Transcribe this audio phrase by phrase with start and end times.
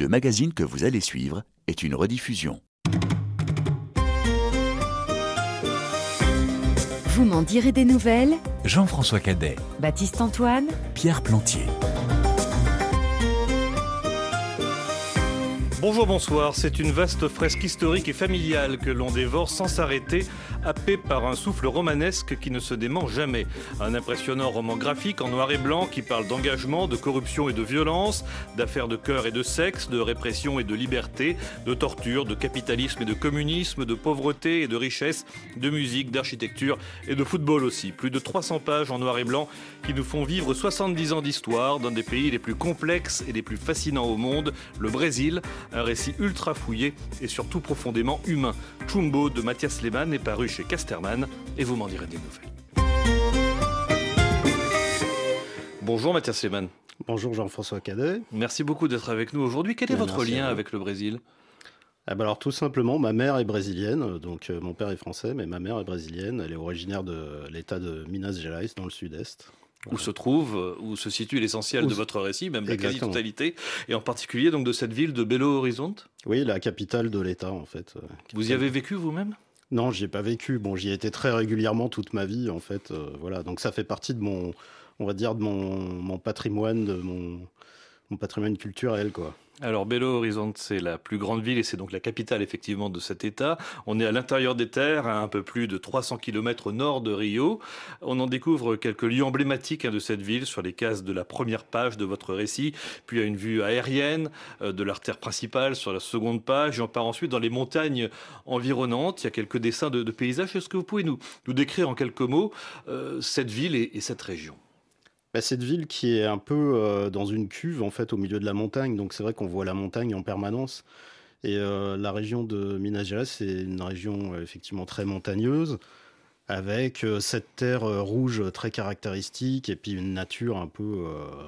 [0.00, 2.62] Le magazine que vous allez suivre est une rediffusion.
[7.08, 8.32] Vous m'en direz des nouvelles?
[8.64, 11.66] Jean-François Cadet, Baptiste Antoine Pierre Plantier.
[15.82, 16.54] Bonjour, bonsoir.
[16.54, 20.26] C'est une vaste fresque historique et familiale que l'on dévore sans s'arrêter,
[20.64, 23.46] happé par un souffle romanesque qui ne se dément jamais.
[23.80, 27.62] Un impressionnant roman graphique en noir et blanc qui parle d'engagement, de corruption et de
[27.62, 28.24] violence,
[28.56, 31.36] d'affaires de cœur et de sexe, de répression et de liberté,
[31.66, 35.24] de torture, de capitalisme et de communisme, de pauvreté et de richesse,
[35.56, 37.92] de musique, d'architecture et de football aussi.
[37.92, 39.48] Plus de 300 pages en noir et blanc
[39.86, 43.42] qui nous font vivre 70 ans d'histoire d'un des pays les plus complexes et les
[43.42, 45.40] plus fascinants au monde, le Brésil
[45.72, 48.54] un récit ultra fouillé et surtout profondément humain.
[48.88, 52.50] Chumbo de Mathias Lehmann est paru chez Casterman et vous m'en direz des nouvelles.
[55.82, 56.68] Bonjour Mathias Lehmann.
[57.06, 58.20] Bonjour Jean-François Cadet.
[58.32, 59.74] Merci beaucoup d'être avec nous aujourd'hui.
[59.76, 61.20] Quel est Ben, votre lien avec le Brésil?
[62.06, 65.32] Ah bah alors tout simplement, ma mère est brésilienne, donc euh, mon père est français,
[65.34, 66.42] mais ma mère est brésilienne.
[66.44, 69.50] Elle est originaire de l'état de Minas Gerais, dans le sud-est.
[69.90, 73.54] Où se trouve, euh, où se situe l'essentiel de votre récit, même la quasi-totalité,
[73.88, 76.08] et en particulier donc de cette ville de Belo Horizonte?
[76.26, 77.94] Oui, la capitale de l'état en fait.
[77.96, 78.00] euh,
[78.34, 79.36] Vous y avez vécu vous-même?
[79.70, 80.58] Non, j'y ai pas vécu.
[80.58, 82.90] Bon, j'y ai été très régulièrement toute ma vie en fait.
[82.90, 84.52] euh, voilà, donc ça fait partie de mon,
[84.98, 87.48] on va dire de mon, mon patrimoine, de mon,
[88.10, 89.36] mon patrimoine culturel quoi.
[89.62, 92.98] Alors Belo Horizonte, c'est la plus grande ville et c'est donc la capitale effectivement de
[92.98, 93.58] cet État.
[93.86, 97.02] On est à l'intérieur des terres, à un peu plus de 300 km au nord
[97.02, 97.60] de Rio.
[98.00, 101.26] On en découvre quelques lieux emblématiques hein, de cette ville sur les cases de la
[101.26, 102.72] première page de votre récit,
[103.06, 104.30] puis a une vue aérienne
[104.62, 108.08] euh, de l'artère principale sur la seconde page, et on part ensuite dans les montagnes
[108.46, 109.22] environnantes.
[109.22, 110.56] Il y a quelques dessins de, paysages.
[110.56, 112.50] Est-ce que vous pouvez nous, nous décrire en quelques mots
[112.88, 114.56] euh, cette ville et cette région?
[115.32, 118.40] Bah, cette ville qui est un peu euh, dans une cuve en fait au milieu
[118.40, 120.84] de la montagne, donc c'est vrai qu'on voit la montagne en permanence.
[121.44, 125.78] Et euh, la région de Minas Gerais, c'est une région euh, effectivement très montagneuse,
[126.48, 131.06] avec cette terre rouge très caractéristique et puis une nature un peu,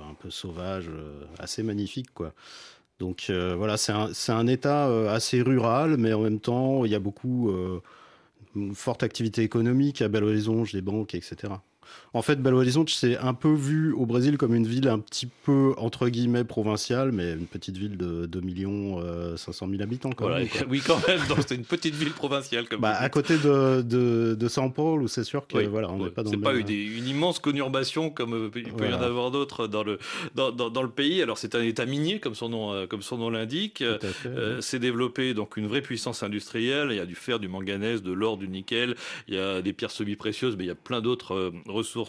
[0.09, 0.88] un peu sauvage,
[1.41, 2.34] assez magnifique quoi.
[3.00, 7.00] Donc voilà, c'est un, un état assez rural, mais en même temps, il y a
[7.00, 7.82] beaucoup, euh,
[8.54, 11.54] une forte activité économique à Belo Horizonte, des banques, etc.
[12.15, 15.27] En fait, Belo Horizonte, c'est un peu vu au Brésil comme une ville un petit
[15.45, 20.11] peu, entre guillemets, provinciale, mais une petite ville de 2 millions euh, 500 000 habitants
[20.11, 20.49] quand Voilà, même.
[20.50, 20.61] quoi.
[20.69, 24.37] Oui, quand même, donc c'est une petite ville provinciale comme Bah, à côté de, de,
[24.39, 26.11] de São Paulo, c'est sûr que Oui, voilà, on n'est ouais.
[26.11, 28.93] pas dans C'est le pas même- une, une immense conurbation comme euh, il peut y
[28.93, 29.99] en avoir d'autres dans le,
[30.34, 31.23] dans, dans- dans le pays.
[31.23, 33.83] Alors c'est un état minier comme son nom, euh, comme son nom l'indique.
[34.27, 36.89] Euh, c'est développé donc une vraie puissance industrielle.
[36.91, 38.97] Il y a du fer, du manganèse, de l'or, du nickel.
[39.29, 42.01] Il y a des pierres semi-précieuses, mais il y a plein d'autres euh, ressources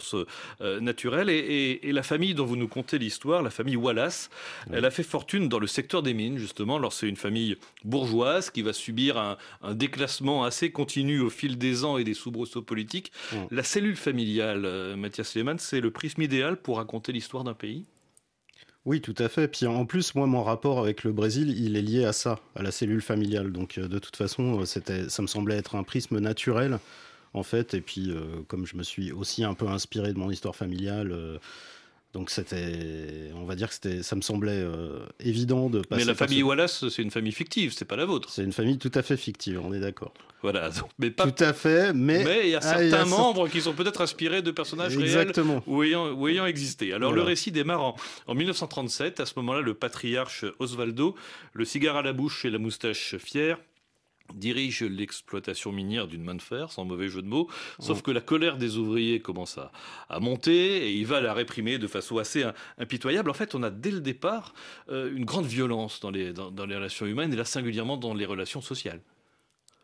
[0.60, 1.30] euh, naturelles.
[1.30, 4.30] Et, et- et la famille dont vous nous contez l'histoire, la famille Wallace,
[4.72, 6.76] elle a fait fortune dans le secteur des mines justement.
[6.76, 11.58] Alors c'est une famille bourgeoise qui va subir un, un déclassement assez continu au fil
[11.58, 13.12] des ans et des soubresauts politiques.
[13.50, 17.84] La cellule familiale, euh, Mathias Lehmann, c'est le prisme idéal pour raconter l'histoire d'un pays?
[18.86, 19.48] Oui, tout à fait.
[19.48, 22.62] Puis en plus, moi, mon rapport avec le Brésil, il est lié à ça, à
[22.62, 23.50] la cellule familiale.
[23.50, 26.78] Donc, euh, de toute façon, ça me semblait être un prisme naturel,
[27.34, 27.74] en fait.
[27.74, 31.12] Et puis, euh, comme je me suis aussi un peu inspiré de mon histoire familiale,
[31.12, 31.38] euh,
[32.14, 36.02] donc c'était, on va dire que c'était, ça me semblait euh, évident de passer.
[36.02, 38.30] Mais la famille ce- Wallace, c'est une famille fictive, c'est pas la vôtre.
[38.30, 40.14] C'est une famille tout à fait fictive, on est d'accord.
[40.40, 41.28] Voilà, donc, mais pas.
[41.28, 43.72] Tout à fait, mais, Mais il y a Ah, y certains a membres qui sont
[43.72, 45.62] peut-être inspirés de personnages réels exactement.
[45.66, 46.92] ou ayant, ou ayant existé.
[46.92, 47.22] Alors Voilà.
[47.24, 47.96] le récit démarre en,
[48.28, 49.18] en 1937.
[49.20, 51.16] À ce moment-là, le patriarche Osvaldo,
[51.54, 53.58] le cigare à la bouche et la moustache fière,
[54.34, 57.48] dirige l'exploitation minière d'une main de fer, sans mauvais jeu de mots.
[57.78, 58.02] Sauf Oh.
[58.02, 59.70] que la colère des ouvriers commence à,
[60.08, 63.30] à monter et il va la réprimer de façon assez im- impitoyable.
[63.30, 64.54] En fait, on a dès le départ
[64.88, 68.14] euh, une grande violence dans les, dans, dans les relations humaines et là singulièrement dans
[68.14, 69.00] les relations sociales.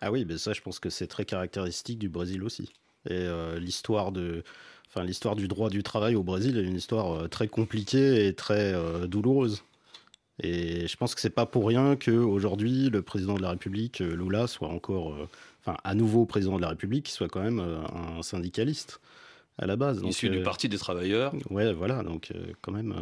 [0.00, 2.70] Ah oui, mais ça, je pense que c'est très caractéristique du Brésil aussi.
[3.08, 4.42] Et euh, l'histoire de,
[4.88, 8.34] enfin, l'histoire du droit du travail au Brésil est une histoire euh, très compliquée et
[8.34, 9.62] très euh, douloureuse.
[10.42, 14.00] Et je pense que c'est pas pour rien que aujourd'hui le président de la République,
[14.00, 15.28] euh, Lula, soit encore, euh,
[15.60, 17.80] enfin, à nouveau président de la République, soit quand même euh,
[18.18, 19.00] un syndicaliste
[19.58, 20.00] à la base.
[20.00, 22.02] Donc, Issu du Parti des travailleurs, Ouais, voilà.
[22.02, 22.32] Donc,
[22.62, 22.94] quand même,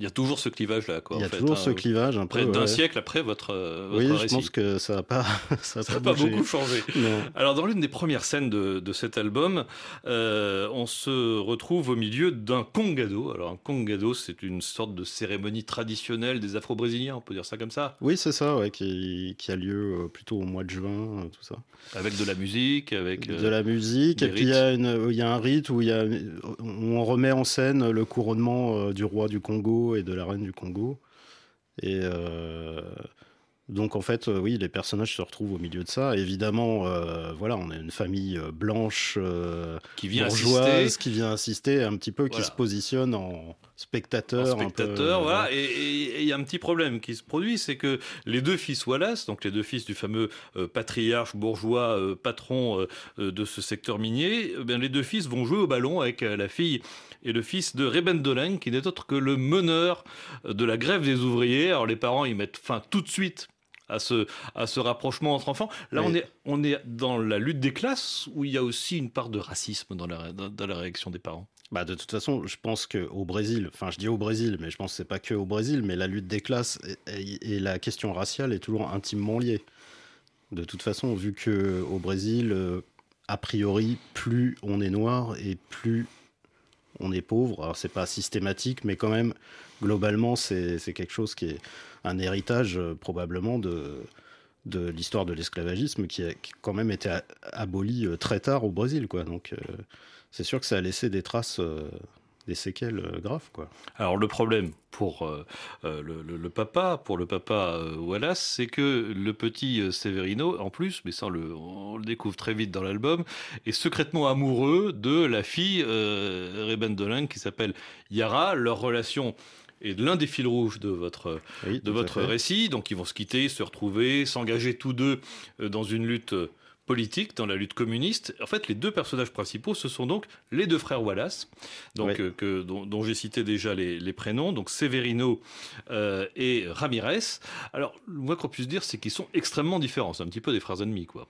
[0.00, 1.02] il y a toujours ce clivage-là.
[1.02, 1.60] quoi, il y a fait, toujours hein.
[1.62, 2.52] ce clivage un Près peu.
[2.52, 2.66] d'un ouais.
[2.66, 5.24] siècle après votre, euh, votre Oui, je pense que ça n'a pas,
[5.62, 6.82] ça a Ça pas beaucoup changé.
[6.96, 7.20] Non.
[7.34, 9.64] Alors, dans l'une des premières scènes de, de cet album,
[10.06, 13.30] euh, on se retrouve au milieu d'un congado.
[13.32, 17.56] Alors, un congado, c'est une sorte de cérémonie traditionnelle des Afro-Brésiliens, on peut dire ça
[17.56, 20.70] comme ça, Oui, c'est ça, ouais, qui, qui a lieu euh, plutôt au mois de
[20.70, 21.56] juin, tout ça.
[21.94, 23.26] avec de la musique, avec.
[23.26, 25.68] de euh, la musique, et puis il y, a une- il y a un rite
[25.68, 26.04] où il y a,
[26.58, 30.52] on remet en scène le couronnement du roi du Congo et de la reine du
[30.52, 31.00] Congo.
[31.82, 32.00] Et
[33.68, 36.16] donc en fait, oui, les personnages se retrouvent au milieu de ça.
[36.16, 36.84] Évidemment,
[37.34, 39.18] voilà, on a une famille blanche
[39.96, 41.02] qui vient bourgeoise, assister.
[41.02, 44.58] qui vient assister un petit peu, qui se positionne en spectateur.
[44.58, 45.48] en peu, voilà.
[45.50, 48.86] Et il y a un petit problème qui se produit, c'est que les deux fils
[48.86, 52.86] Wallace, donc les deux fils du fameux euh, patriarche bourgeois euh, patron
[53.18, 56.20] euh, de ce secteur minier, eh bien, les deux fils vont jouer au ballon avec
[56.20, 56.82] la fille
[57.22, 60.04] et le fils de Reben Dolen, qui n'est autre que le meneur
[60.44, 61.68] de la grève des ouvriers.
[61.68, 63.48] Alors les parents, ils mettent fin tout de suite
[63.88, 65.70] à ce, à ce rapprochement entre enfants.
[65.90, 66.08] Là, Oui.
[66.10, 69.10] on, est, on est dans la lutte des classes, où il y a aussi une
[69.10, 71.48] part de racisme dans la, dans la réaction des parents?
[71.72, 74.76] Bah de toute façon, je pense qu'au Brésil, enfin je dis au Brésil, mais je
[74.76, 78.12] pense que c'est pas que au Brésil, mais la lutte des classes et, la question
[78.12, 79.62] raciale est toujours intimement liée.
[80.50, 82.80] De toute façon, vu que au Brésil, euh,
[83.28, 86.06] a priori, plus on est noir et plus
[86.98, 87.62] on est pauvre.
[87.62, 89.32] Alors c'est pas systématique, mais quand même,
[89.80, 91.58] globalement, c'est c'est quelque chose qui est
[92.02, 94.02] un héritage euh, probablement de
[94.66, 97.18] de l'histoire de l'esclavagisme qui a quand même été
[97.52, 99.24] aboli euh, très tard au Brésil, quoi.
[99.24, 99.56] Donc euh,
[100.30, 101.90] c'est sûr que ça a laissé des traces, euh,
[102.46, 103.70] des séquelles graves, quoi.
[103.96, 105.32] Alors le problème pour
[105.84, 111.26] le, papa, pour le papa Wallace, c'est que le petit Severino, en plus, mais ça
[111.26, 113.24] on le, on le découvre très vite dans l'album,
[113.66, 117.72] est secrètement amoureux de la fille Reben Dolen qui s'appelle
[118.10, 118.56] Yara.
[118.56, 119.36] Leur relation
[119.80, 122.68] est l'un des fils rouges de votre Oui, de votre récit.
[122.68, 125.20] Donc ils vont se quitter, se retrouver, s'engager tous deux
[125.60, 126.50] euh, dans une lutte euh,
[126.90, 128.34] politique, dans la lutte communiste.
[128.42, 131.48] En fait, les deux personnages principaux, ce sont donc les deux frères Wallace,
[131.94, 135.40] donc, euh, que, dont, dont j'ai cité déjà les, les prénoms, donc Severino
[135.92, 137.38] euh, et Ramirez.
[137.72, 140.14] Alors, le moins qu'on puisse dire, c'est qu'ils sont extrêmement différents.
[140.14, 141.28] C'est un petit peu des frères ennemis, quoi.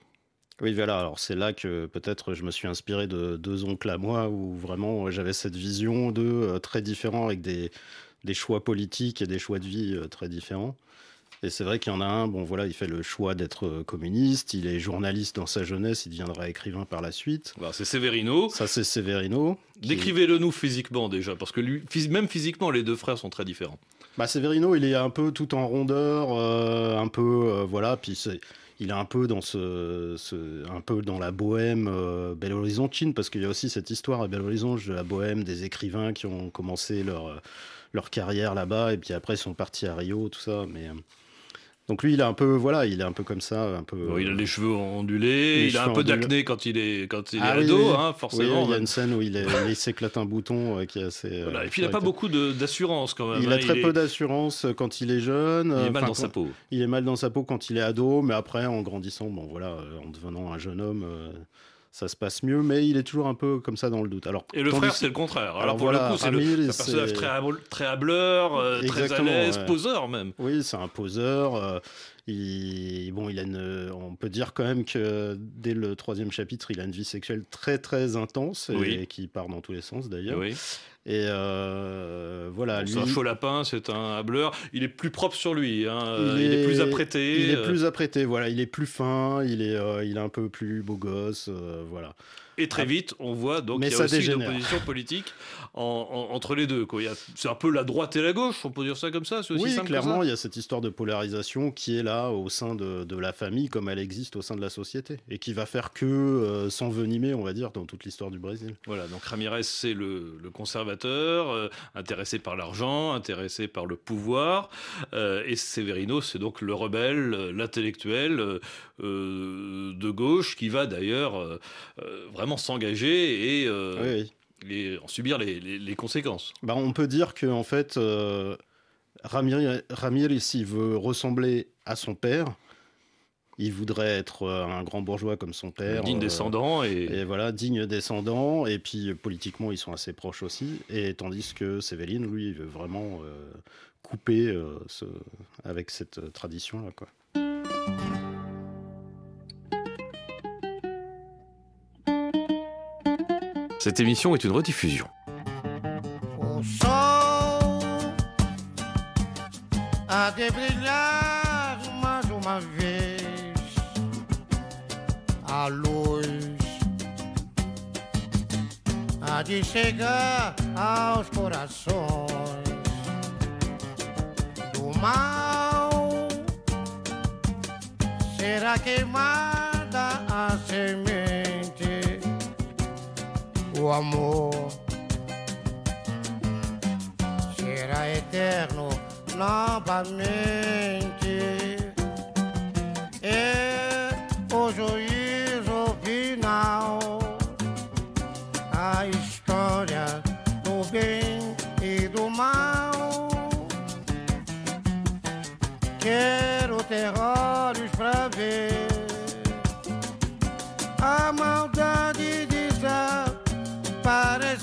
[0.61, 0.99] Oui, voilà.
[0.99, 4.55] Alors c'est là que peut-être je me suis inspiré de deux oncles à moi où
[4.55, 7.71] vraiment j'avais cette vision de euh, très différents avec des,
[8.23, 10.75] des choix politiques et des choix de vie euh, très différents.
[11.43, 13.65] Et c'est vrai qu'il y en a un, bon voilà, il fait le choix d'être
[13.65, 17.53] euh, communiste, il est journaliste dans sa jeunesse, il deviendra écrivain par la suite.
[17.57, 18.49] Voilà, c'est Severino.
[18.49, 19.57] Ça c'est Severino.
[19.81, 23.43] qui- Décrivez-le nous physiquement déjà, parce que lui, même physiquement, les deux frères sont très
[23.45, 23.79] différents.
[24.19, 28.13] Bah, Severino, il est un peu tout en rondeur, euh, un peu, euh, voilà, puis
[28.13, 28.39] c'est-
[28.79, 33.15] il est un peu dans ce, ce- un peu dans la bohème euh, Belo Horizontine,
[33.15, 36.13] parce qu'il y a aussi cette histoire à Belo Horizonte de la bohème des écrivains
[36.13, 37.41] qui ont commencé leur,
[37.93, 40.87] leur carrière là-bas, et puis après ils sont partis à Rio, tout ça, mais...
[40.87, 40.93] euh,
[41.87, 43.97] donc lui, il est un peu, voilà, il est un peu comme ça, un peu...
[44.21, 47.07] Il a euh, les cheveux ondulés, les il a un peu d'acné quand il est,
[47.09, 47.83] quand il est Ah ado, oui.
[47.97, 48.61] hein, Oui, forcément.
[48.63, 48.81] il y a même.
[48.81, 51.41] une scène où il, s'éclate un bouton euh, qui est assez...
[51.43, 53.41] Voilà, Et puis il n'a pas beaucoup d'assurance quand même.
[53.41, 53.55] Il hein.
[53.55, 55.75] a très est- peu d'assurance quand il est jeune.
[55.81, 56.47] Il est mal dans sa peau.
[56.69, 59.47] Il est mal dans sa peau quand il est ado, mais après, en grandissant, bon
[59.51, 61.31] voilà, en devenant un jeune homme, euh,
[61.91, 64.25] ça se passe mieux, mais il est toujours un peu comme ça dans le doute.
[64.25, 65.51] Alors, Et le frère, c'est le contraire.
[65.51, 69.11] Alors, Alors pour voilà, le coup, c'est un personnage très, hable- très hableur, euh, très
[69.11, 69.65] à l'aise, ouais.
[69.65, 70.31] poseur même.
[70.39, 71.55] Oui, c'est un poseur.
[71.55, 71.79] euh,
[72.27, 76.71] il, bon, il a une, on peut dire quand même que dès le troisième chapitre,
[76.71, 79.07] il a une vie sexuelle très très intense et, Oui.
[79.07, 80.39] qui part dans tous les sens d'ailleurs.
[80.39, 80.55] Oui.
[81.07, 84.51] Et euh, voilà, C'est un chaud lapin, c'est un hableur.
[84.71, 85.87] Il est plus propre sur lui.
[85.87, 87.41] hein, euh, Il, est, plus apprêté.
[87.43, 88.49] Il est euh, plus apprêté, voilà.
[88.49, 91.83] Il est plus fin, il est, euh, il est un peu plus beau gosse, euh,
[91.89, 92.13] voilà.
[92.57, 94.49] Et très vite, on voit donc Mais il y a aussi une dégénère.
[94.49, 95.25] opposition politique
[95.73, 95.81] en-
[96.29, 96.85] en- entre les deux.
[97.35, 99.41] C'est un peu la droite et la gauche, on peut dire ça comme ça.
[99.41, 102.03] C'est aussi Oui, simple que clairement, il y a cette histoire de polarisation qui est
[102.03, 105.17] là au sein de, de la famille, comme elle existe au sein de la société,
[105.29, 108.75] et qui va faire que euh, s'envenimer, on va dire, dans toute l'histoire du Brésil.
[108.85, 114.69] Voilà, donc Ramirez, c'est le, le conservateur, euh, intéressé par l'argent, intéressé par le pouvoir,
[115.13, 118.59] euh, et Severino, c'est donc le rebelle, euh, l'intellectuel
[118.99, 121.59] de gauche, qui va d'ailleurs
[122.41, 124.31] vraiment s'engager et, euh, Oui,
[124.65, 124.75] oui.
[124.75, 126.53] et en subir les, les- les conséquences.
[126.63, 128.57] Bah, on peut dire que en fait, euh,
[129.23, 132.47] Ramirez, s'il veut ressembler à son père,
[133.57, 136.03] il voudrait être euh, un grand bourgeois comme son père.
[136.03, 140.41] digne euh, descendant et, Et voilà, digne descendant, et puis politiquement, ils sont assez proches
[140.41, 140.79] aussi.
[140.89, 143.19] Et tandis que Séveline, lui, il veut vraiment
[144.03, 144.57] couper
[144.87, 145.05] ce-
[145.63, 146.91] avec cette tradition-là.
[146.95, 147.07] Quoi.
[153.83, 155.07] Cette émission est une rediffusion.
[156.37, 157.81] O sol
[160.07, 163.17] há de brilhar mais uma vez.
[165.47, 166.27] A luz
[169.19, 172.27] há de chegar aos corações
[174.75, 176.27] do mal.
[178.37, 179.60] Será queimada
[183.81, 184.51] o amor
[187.55, 188.89] será eterno
[189.35, 190.51] novamente.
[193.23, 194.09] É
[194.53, 197.19] o juízo final,
[198.71, 200.05] a história
[200.63, 203.27] do bem e do mal.
[205.99, 208.87] Quero terrores pra ver
[211.01, 212.50] a maldade desaparecer.
[214.11, 214.57] É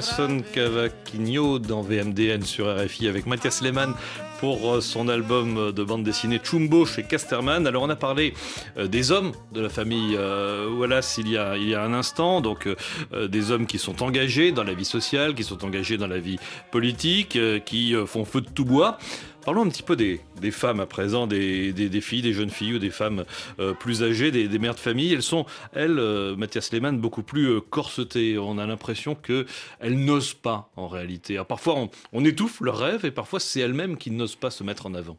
[0.00, 0.42] Nelson.
[0.54, 3.92] Cavaquinho dans VMDN sur RFI avec Mathias Lehmann
[4.38, 7.66] pour euh, son album de bande dessinée Chumbo chez Casterman.
[7.66, 8.32] Alors on a parlé
[8.78, 11.92] euh, des hommes de la famille euh, Wallace il y a, il y a un
[11.92, 12.66] instant, donc
[13.12, 16.38] des hommes qui sont engagés dans la vie sociale, qui sont engagés dans la vie
[16.70, 18.96] politique, qui font feu de tout bois.
[19.44, 22.74] Parlons un petit peu des, des femmes à présent, des, des, filles, des jeunes filles
[22.74, 23.24] ou des femmes
[23.58, 25.12] euh, plus âgées, des, mères de famille.
[25.14, 28.38] Elles sont, elles, euh, Mathias Lehmann, beaucoup plus euh, corsetées.
[28.38, 29.46] On a l'impression qu'elles
[29.80, 31.40] n'osent pas en réalité.
[31.48, 34.94] Parfois, on, étouffe leurs rêves et parfois, c'est elles-mêmes qui n'osent pas se mettre en
[34.94, 35.16] avant.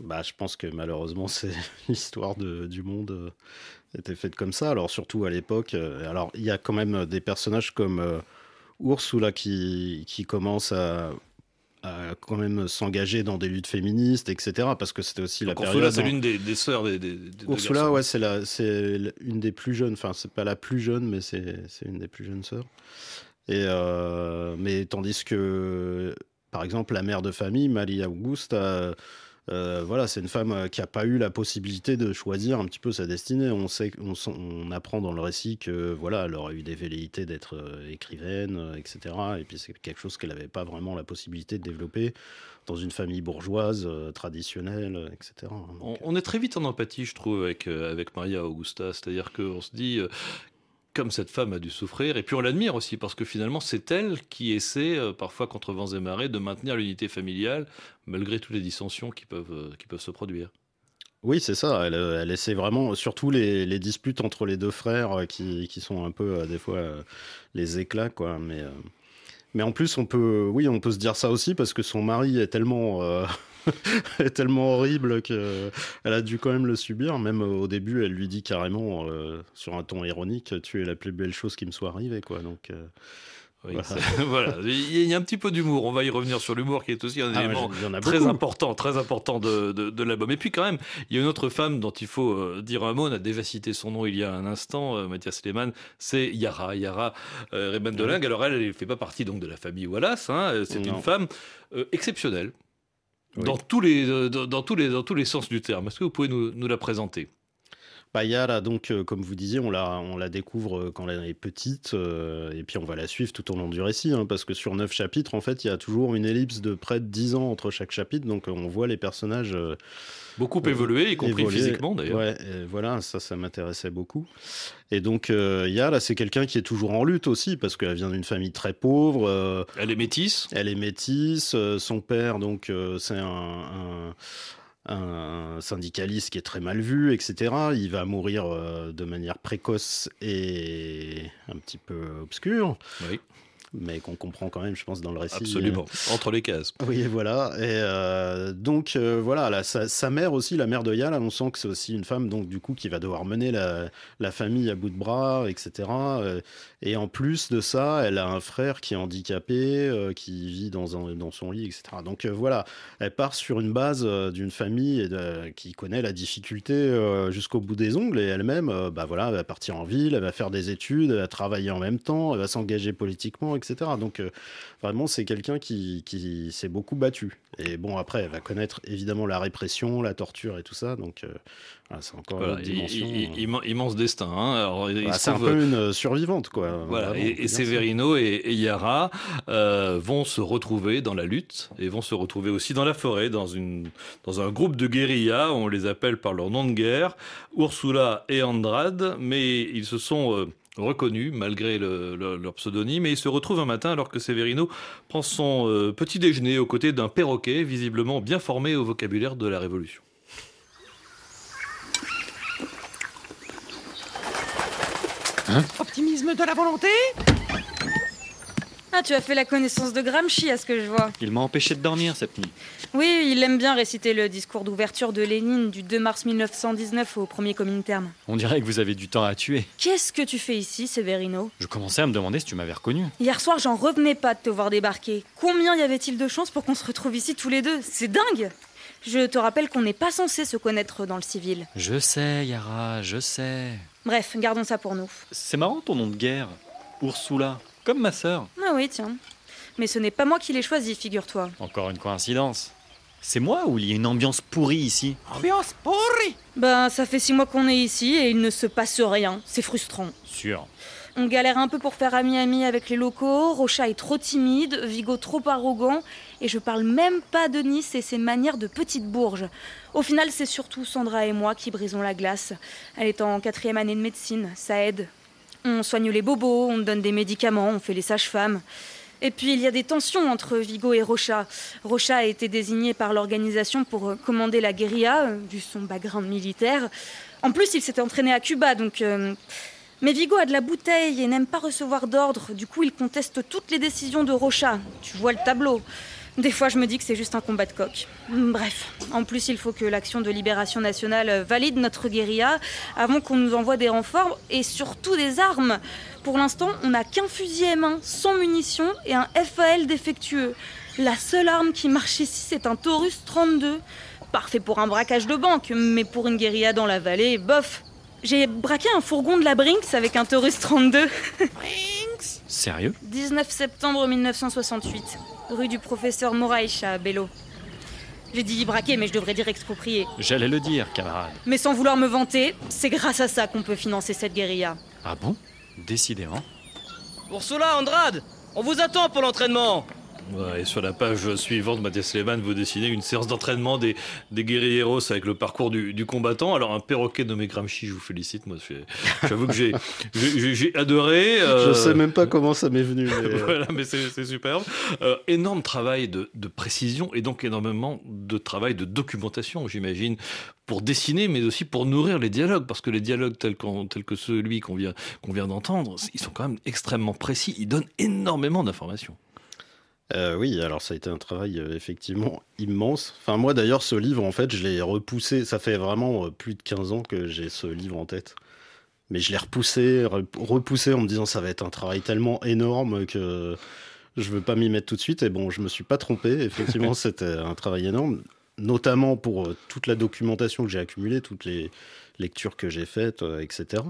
[0.00, 1.54] Bah, je pense que malheureusement, c'est
[1.88, 3.30] l'histoire du monde euh,
[3.96, 4.70] était faite comme ça.
[4.70, 5.74] Alors surtout à l'époque.
[5.74, 8.18] alors il y a quand même des personnages comme euh,
[8.80, 11.10] Ursula qui qui commence à
[11.82, 14.68] à quand même s'engager dans des luttes féministes, etc.
[14.78, 15.82] Parce que c'était aussi la Donc, période.
[15.84, 17.18] Ursula, c'est en- l'une des, des sœurs des, des,
[17.48, 17.92] Ursula, garçons.
[17.94, 19.92] ouais, c'est la, c'est une des plus jeunes.
[19.94, 22.66] Enfin, c'est pas la plus jeune, mais c'est, c'est une des plus jeunes sœurs.
[23.48, 26.14] Et euh, mais tandis que,
[26.50, 28.94] par exemple, la mère de famille, Maria Augusta,
[29.50, 32.66] euh, voilà, c'est une femme euh, qui a pas eu la possibilité de choisir un
[32.66, 33.50] petit peu sa destinée.
[33.50, 37.56] On sait, on, apprend dans le récit que voilà, elle aurait eu des velléités d'être
[37.56, 39.14] euh, écrivaine, etc.
[39.38, 42.12] Et puis c'est quelque chose qu'elle n'avait pas vraiment la possibilité de développer
[42.66, 45.50] dans une famille bourgeoise traditionnelle, etc.
[45.80, 48.92] On, Donc, on est très vite en empathie, je trouve, avec, avec Maria Augusta.
[48.92, 50.02] C'est-à-dire qu'on se dit,
[50.94, 53.90] comme cette femme a dû souffrir, et puis on l'admire aussi, parce que finalement, c'est
[53.90, 57.66] elle qui essaie, euh, parfois contre vents et marées, de maintenir l'unité familiale,
[58.06, 60.50] malgré toutes les dissensions qui peuvent, euh, qui peuvent se produire.
[61.22, 61.86] Oui, c'est ça.
[61.86, 65.80] Elle, euh, elle essaie vraiment, surtout les, les disputes entre les deux frères qui, qui
[65.80, 66.80] sont un peu, des fois,
[67.54, 68.38] les éclats, quoi.
[68.38, 68.64] Mais,
[69.54, 72.02] mais en plus, on peut, oui, on peut se dire ça aussi parce que son
[72.02, 73.00] mari est tellement,
[74.18, 75.70] est tellement horrible qu'elle
[76.04, 77.18] a dû quand même le subir.
[77.18, 80.84] Même euh, au début, elle lui dit carrément, euh, sur un ton ironique, tu es
[80.84, 82.40] la plus belle chose qui me soit arrivée, quoi.
[82.40, 82.86] Donc, euh,
[83.64, 83.82] Oui, Voilà.
[83.82, 84.54] ça- voilà.
[84.62, 85.84] Il y a un petit peu d'humour.
[85.84, 87.68] On va y revenir sur l'humour, qui est aussi un ah élément
[88.00, 90.30] très important, très important de, de, de l'album.
[90.30, 90.78] Et puis quand même,
[91.10, 93.08] il y a une autre femme dont il faut dire un mot.
[93.08, 95.72] On a déjà cité son nom il y a un instant, Mathias Lehmann.
[95.98, 97.14] C'est Yara, Yara
[97.52, 98.24] euh, Rayman Delingue.
[98.24, 100.30] Alors elle, elle ne fait pas partie donc de la famille Wallace.
[100.30, 100.62] hein.
[100.64, 101.26] C'est une femme
[101.74, 102.52] euh, exceptionnelle
[103.38, 103.44] Oui.
[103.44, 105.86] dans tous les euh, dans, dans tous les dans tous les sens du terme.
[105.88, 107.30] Est-ce que vous pouvez nous, nous la présenter?
[108.14, 111.24] Bah, Yara, donc, euh, comme vous disiez, on la, on la découvre euh, quand elle
[111.24, 114.24] est petite, euh, et puis on va la suivre tout au long du récit, hein,
[114.26, 117.00] parce que sur neuf chapitres, en fait, il y a toujours une ellipse de près
[117.00, 119.76] de 10 ans entre chaque chapitre, donc on voit les personnages euh,
[120.38, 121.58] Beaucoup évolué, y compris évoluer.
[121.58, 122.18] physiquement d'ailleurs.
[122.18, 122.36] Ouais,
[122.70, 124.26] voilà, ça, ça m'intéressait beaucoup.
[124.92, 128.22] Et donc, Yara, c'est quelqu'un qui est toujours en lutte aussi, parce qu'elle vient d'une
[128.24, 129.66] famille très pauvre.
[129.76, 130.46] Elle est métisse.
[130.52, 131.56] elle est métisse.
[131.78, 134.14] son père, donc, c'est un, un,
[134.88, 137.54] un syndicaliste qui est très mal vu, etc.
[137.74, 142.78] Il va mourir euh, de manière précoce et un petit peu obscure,
[143.10, 143.20] Oui,
[143.74, 145.36] mais qu'on comprend quand même, je pense, dans le récit.
[145.40, 145.84] absolument.
[146.12, 146.72] Entre les cases.
[146.86, 147.52] Oui, voilà.
[147.58, 151.30] Et euh, donc, euh, voilà, là, sa, sa mère aussi, la mère de Yala, on
[151.30, 154.30] sent que c'est aussi une femme, donc, du coup, qui va devoir mener la, la
[154.30, 155.88] famille à bout de bras, etc.
[155.90, 156.40] Euh,
[156.82, 160.70] Et en plus de ça, elle a un frère qui est handicapé, euh, qui vit
[160.70, 161.82] dans, un, dans son lit, etc.
[162.04, 162.64] Donc, euh, voilà,
[163.00, 167.30] elle part sur une base euh, d'une famille et de- qui connaît la difficulté euh,
[167.30, 168.18] jusqu'au bout des ongles.
[168.20, 171.10] Et elle-même, euh, bah voilà, elle va partir en ville, elle va faire des études,
[171.10, 173.90] elle va travailler en même temps, elle va s'engager politiquement, etc.
[174.00, 174.30] Donc euh,
[174.82, 177.38] vraiment, c'est quelqu'un qui, qui s'est beaucoup battu.
[177.58, 180.96] Et bon, après, elle va connaître évidemment la répression, la torture et tout ça.
[180.96, 181.28] Donc euh,
[181.88, 183.06] voilà, c'est encore Voilà, une dimension.
[183.06, 184.26] i- i- immen- immense destin.
[184.30, 184.54] hein.
[184.56, 186.84] Alors, Bah, c'est un peu une euh, survivante, quoi.
[186.88, 187.48] Voilà, Vraiment, et.
[187.48, 189.10] Severino et, et Yara
[189.48, 193.30] euh, vont se retrouver dans la lutte et vont se retrouver aussi dans la forêt,
[193.30, 193.88] dans, une,
[194.24, 197.16] dans un groupe de guérilla, on les appelle par leur nom de guerre,
[197.56, 200.46] Ursula et Andrade, mais ils se sont euh,
[200.78, 204.68] reconnus malgré le- le- leur pseudonyme et ils se retrouvent un matin alors que Severino
[205.08, 209.46] prend son euh, petit déjeuner aux côtés d'un perroquet visiblement bien formé au vocabulaire de
[209.48, 210.02] la Révolution.
[215.78, 216.88] Optimisme de la volonté?
[218.92, 221.10] Ah, tu as fait la connaissance de Gramsci, à ce que je vois.
[221.20, 222.50] Il m'a empêché de dormir cette nuit.
[222.94, 227.26] Oui, il aime bien réciter le discours d'ouverture de Lénine du 2 mars 1919 au
[227.26, 228.10] premier Comintern.
[228.28, 229.66] On dirait que vous avez du temps à tuer.
[229.76, 231.50] Qu'est-ce que tu fais ici, Severino?
[231.60, 233.04] Je commençais à me demander si tu m'avais reconnu.
[233.20, 235.22] Hier soir, j'en revenais pas de te voir débarquer.
[235.36, 237.80] Combien y avait-il de chances pour qu'on se retrouve ici tous les deux?
[237.82, 238.50] C'est dingue
[239.02, 241.66] Je te rappelle qu'on n'est pas censé se connaître dans le civil.
[241.76, 243.68] Je sais, Yara, je sais.
[244.06, 245.10] Bref, gardons ça pour nous.
[245.30, 246.48] C'est marrant ton nom de guerre.
[247.02, 247.60] Ursula.
[247.88, 248.46] Comme ma sœur.
[248.62, 249.16] Ah oui, tiens.
[249.78, 251.48] Mais ce n'est pas moi qui l'ai choisi, figure-toi.
[251.58, 252.70] Encore une coïncidence.
[253.22, 257.18] C'est moi ou il y a une ambiance pourrie ici Ambiance pourrie Ben, ça fait
[257.18, 259.40] six mois qu'on est ici et il ne se passe rien.
[259.46, 260.08] C'est frustrant.
[260.26, 260.66] Sûr.
[261.16, 265.16] On galère un peu pour faire ami-ami avec les locaux, Rocha est trop timide, Vigo
[265.16, 266.02] trop arrogant,
[266.42, 269.46] et je parle même pas de Nice et ses manières de petite bourge.
[269.94, 272.52] Au final, c'est surtout Sandra et moi qui brisons la glace.
[272.98, 275.08] Elle est en quatrième année de médecine, ça aide.
[275.64, 278.60] On soigne les bobos, on donne des médicaments, on fait les sages-femmes.
[279.20, 281.46] Et puis il y a des tensions entre Vigo et Rocha.
[281.82, 286.28] Rocha a été désigné par l'organisation pour euh, commander la guérilla, euh, vu son background
[286.28, 286.88] militaire.
[287.42, 289.02] En plus, il s'était entraîné à Cuba, donc...
[289.02, 289.34] euh,
[290.00, 292.52] mais Vigo a de la bouteille et n'aime pas recevoir d'ordre.
[292.54, 294.78] Du coup, il conteste toutes les décisions de Rocha.
[295.02, 295.82] Tu vois le tableau.
[296.36, 298.06] Des fois, je me dis que c'est juste un combat de coq.
[298.28, 302.58] Bref, en plus, il faut que l'action de libération nationale valide notre guérilla
[302.96, 305.78] avant qu'on nous envoie des renforts et surtout des armes.
[306.22, 310.54] Pour l'instant, on n'a qu'un fusil M1 sans munitions et un FAL défectueux.
[310.98, 313.80] La seule arme qui marche ici, c'est un Taurus 32.
[314.32, 317.82] Parfait pour un braquage de banque, mais pour une guérilla dans la vallée, bof.
[318.22, 321.08] J'ai braqué un fourgon de la Brinks avec un Taurus 32.
[322.48, 322.94] Sérieux?
[323.02, 325.18] 19 septembre 1968,
[325.50, 327.28] rue du professeur Moraïch à Bello.
[328.34, 330.06] J'ai dit braquer, mais je devrais dire exproprier.
[330.18, 331.30] J'allais le dire, camarade.
[331.46, 334.76] Mais sans vouloir me vanter, c'est grâce à ça qu'on peut financer cette guérilla.
[335.04, 335.34] Ah bon?
[335.78, 336.42] Décidément.
[337.30, 338.22] Ursula, Andrade,
[338.54, 339.86] on vous attend pour l'entraînement.
[340.58, 343.96] Et sur la page suivante, Mathias Lehmann vous dessinez une séance d'entraînement des,
[344.30, 346.54] des guerrieros avec le parcours du, du combattant.
[346.54, 348.46] Alors, un perroquet nommé Gramsci, je vous félicite.
[348.46, 348.56] Moi,
[349.28, 349.72] j'avoue que j'ai,
[350.74, 351.40] adoré.
[351.40, 353.04] euh, Je sais même pas comment ça m'est venu.
[353.06, 354.62] mais, euh, voilà, mais c'est, superbe.
[355.02, 360.16] Euh, énorme travail de, de précision et donc énormément de travail de documentation, j'imagine,
[360.66, 364.60] pour dessiner, mais aussi pour nourrir les dialogues, parce que les dialogues tels, que celui
[364.60, 367.54] qu'on vient, qu'on vient d'entendre, ils sont quand même extrêmement précis.
[367.58, 369.16] Ils donnent énormément d'informations.
[370.14, 373.14] Euh, oui, alors ça a été un travail euh, effectivement immense.
[373.20, 375.44] Enfin, moi d'ailleurs, ce livre, en fait, je l'ai repoussé.
[375.44, 378.34] Ça fait vraiment euh, plus de 15 ans que j'ai ce livre en tête.
[379.10, 382.42] Mais je l'ai repoussé, re- repoussé en me disant ça va être un travail tellement
[382.44, 383.56] énorme que
[384.16, 385.22] je veux pas m'y mettre tout de suite.
[385.22, 386.30] Et bon, je me suis pas trompé.
[386.40, 388.22] Effectivement, c'était un travail énorme,
[388.56, 391.70] notamment pour toute la documentation que j'ai accumulée, toutes les
[392.18, 393.82] lectures que j'ai faites, etc.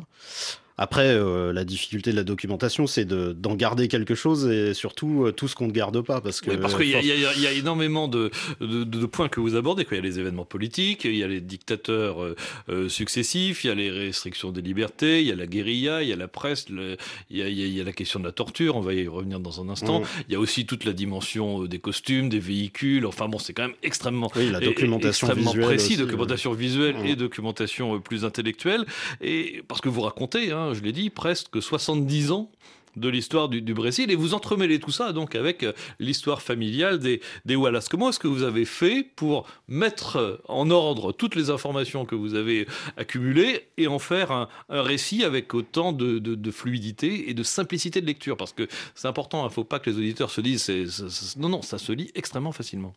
[0.79, 5.25] Après, euh, la difficulté de la documentation, c'est de- d'en garder quelque chose et surtout
[5.27, 6.21] euh, tout ce qu'on ne garde pas.
[6.21, 9.57] Parce que, Oui, qu'il y, a- y y énormément de, de- de points que vous
[9.57, 9.85] abordez.
[9.85, 9.97] quoi.
[9.97, 12.23] Il y a les événements politiques, il y a les dictateurs
[12.69, 16.09] euh, successifs, il y a les restrictions des libertés, il y a la guérilla, il
[16.09, 16.97] y a la presse, le-
[17.31, 19.61] il, y a, il y la question de la torture, on va y revenir dans
[19.61, 20.01] un instant.
[20.01, 20.05] Mm.
[20.29, 23.05] Il y a aussi toute la dimension des costumes, des véhicules.
[23.07, 26.53] Enfin bon, c'est quand même extrêmement, Oui, la et- et- documentation extrêmement précis, aussi, documentation
[26.53, 27.07] visuelle Mm.
[27.07, 28.85] et documentation plus intellectuelle.
[29.21, 32.51] Et parce que vous racontez, hein, je l'ai dit, presque 70 ans
[32.99, 37.21] de l'histoire du, Brésil et vous entremêlez tout ça donc avec euh, l'histoire familiale des,
[37.45, 37.89] des Wallace.
[37.89, 42.35] Comment est-ce que vous avez fait pour mettre en ordre toutes les informations que vous
[42.35, 48.07] avez accumulées et en faire un, récit avec autant de, fluidité et de simplicité de
[48.07, 48.37] lecture?
[48.37, 51.63] Parce que c'est important, il ne faut pas que les auditeurs se disent non, non,
[51.63, 52.95] ça se lit extrêmement facilement.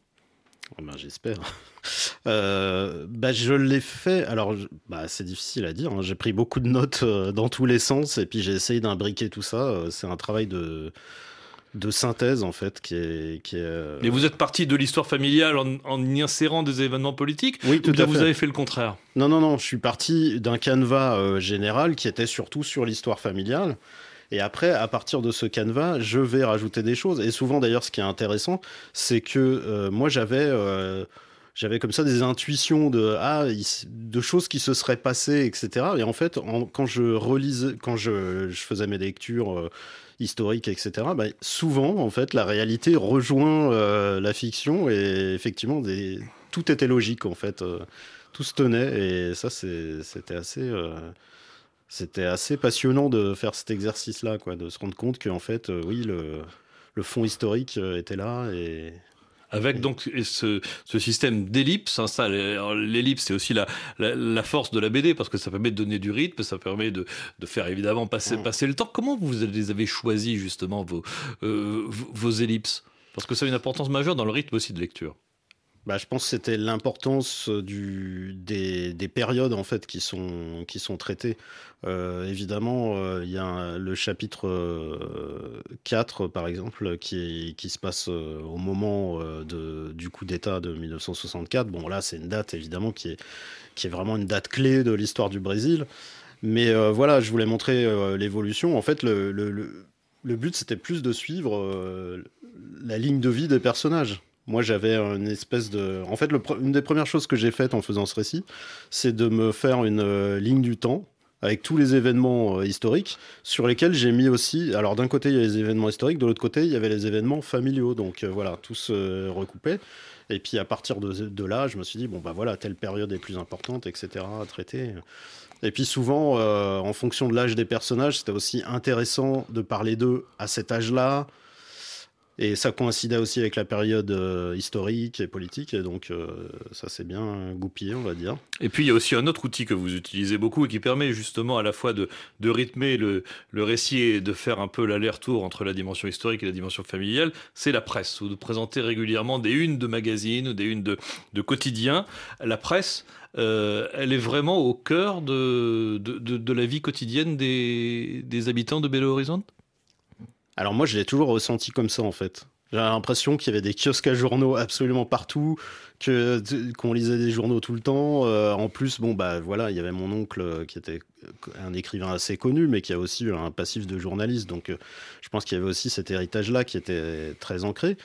[0.78, 1.38] Ah ben, J'espère.
[2.28, 4.24] Euh, bah, je l'ai fait.
[4.26, 5.92] Alors, je- bah, c'est difficile à dire.
[5.92, 6.02] hein.
[6.02, 9.30] J'ai pris beaucoup de notes euh, dans tous les sens et puis j'ai essayé d'imbriquer
[9.30, 9.58] tout ça.
[9.58, 10.94] Euh, c'est un travail de,
[11.74, 13.42] de synthèse, en fait, qui est.
[13.44, 16.84] Qui est euh, Mais vous êtes parti de l'histoire familiale en, en y insérant des
[16.84, 18.22] événements politiques Oui, ou tout bien à vous fait.
[18.22, 18.96] avez fait le contraire?
[19.16, 19.58] Non, non, non.
[19.58, 23.78] Je suis parti d'un canevas général qui était surtout sur l'histoire familiale.
[24.32, 27.20] Et après, à partir de ce canevas, je vais rajouter des choses.
[27.20, 28.62] Et souvent, d'ailleurs, ce qui est intéressant,
[28.94, 31.04] c'est que euh, moi, j'avais euh,
[31.54, 33.46] j'avais comme ça des intuitions de ah
[33.86, 35.86] de choses qui se seraient passées, etc.
[35.98, 36.40] Et en fait,
[36.72, 37.18] quand je
[37.76, 39.70] quand je, faisais mes lectures euh,
[40.22, 41.08] historiques, etc.
[41.16, 43.70] Bah, souvent, en fait, la réalité rejoint
[44.22, 45.82] la fiction et effectivement,
[46.52, 47.64] tout était logique en fait,
[48.32, 50.72] tout se tenait et ça, c'était assez
[51.92, 55.82] c'était assez passionnant de faire cet exercice-là, quoi, de se rendre compte qu'en fait, euh,
[55.86, 56.42] oui, le,
[56.96, 58.94] le, fond historique euh, était là et.
[59.54, 63.68] Avec donc ce, ce système d'ellipse, hein, ça, l'ellipse c'est aussi la,
[64.00, 66.90] la, force de la BD parce que ça permet de donner du rythme, ça permet
[66.90, 67.06] de,
[67.38, 68.90] de faire évidemment passer, passer le temps.
[68.92, 71.04] Comment vous les avez choisis justement vos,
[71.44, 72.86] euh, vos ellipses?
[73.14, 75.18] Parce que ça a une importance majeure dans le rythme aussi de lecture
[75.88, 80.80] bah, je pense que c'était l'importance du, des, des, périodes en fait qui sont, qui
[80.80, 81.38] sont traitées.
[81.88, 84.48] Euh, évidemment, euh, il y a le chapitre
[85.84, 90.60] 4, euh, par exemple, qui, qui se passe euh, au moment de, du coup d'État
[90.60, 91.68] de 1964.
[91.68, 93.18] Bon, là, c'est une date évidemment qui est,
[93.74, 95.88] qui est vraiment une date clé de l'histoire du Brésil.
[96.44, 97.86] Mais voilà, je voulais montrer
[98.18, 98.76] l'évolution.
[98.78, 102.22] En fait, le, le but, c'était plus de suivre
[102.84, 104.24] la ligne de vie des personnages.
[104.52, 106.04] Moi, j'avais une espèce de.
[106.10, 108.44] En fait, une des premières choses que j'ai faites en faisant ce récit,
[108.90, 111.06] c'est de me faire une euh, ligne du temps
[111.42, 114.76] avec tous les événements euh, historiques sur lesquels j'ai mis aussi.
[114.76, 116.90] Alors, d'un côté, il y a les événements historiques, de l'autre côté, il y avait
[116.90, 117.96] les événements familiaux.
[117.96, 119.80] Donc, euh, voilà, tout se recoupait.
[120.30, 122.76] Et puis, à partir de, de, là, je me suis dit, bon, bah voilà, telle
[122.76, 124.94] période est plus importante, etc., à traiter.
[125.64, 130.26] Et puis souvent, en fonction de l'âge des personnages, c'était aussi intéressant de parler d'eux
[130.40, 131.28] à cet âge-là,
[132.42, 136.90] et ça coïncidait aussi avec la période euh, historique et politique, et donc euh, ça
[136.90, 138.36] s'est bien goupillé, on va dire.
[138.60, 140.80] Et puis il y a aussi un autre outil que vous utilisez beaucoup et qui
[140.80, 142.10] permet justement à la fois de,
[142.44, 143.24] rythmer le,
[143.54, 147.32] récit et de faire un peu l'aller-retour entre la dimension historique et la dimension familiale,
[147.54, 150.98] c'est la presse, ou de présenter régulièrement des unes de magazines ou des unes de,
[151.34, 152.08] de quotidiens.
[152.44, 153.06] La presse,
[153.38, 159.12] euh, elle est vraiment au cœur de la vie quotidienne des, des habitants de Belo
[159.12, 159.46] Horizonte?
[160.62, 162.46] Alors moi, je l'ai toujours ressenti comme ça, en fait.
[162.72, 165.58] J'ai l'impression qu'il y avait des kiosques à journaux absolument partout,
[166.00, 166.40] que
[166.78, 168.28] qu'on lisait des journaux tout le temps.
[168.28, 171.00] Euh, en plus, bon bah voilà, il y avait mon oncle euh, qui était
[171.60, 174.48] un écrivain assez connu, mais qui a aussi un passif de journaliste.
[174.48, 174.78] Donc, euh,
[175.22, 177.98] je pense qu'il y avait aussi cet héritage-là qui était très ancré.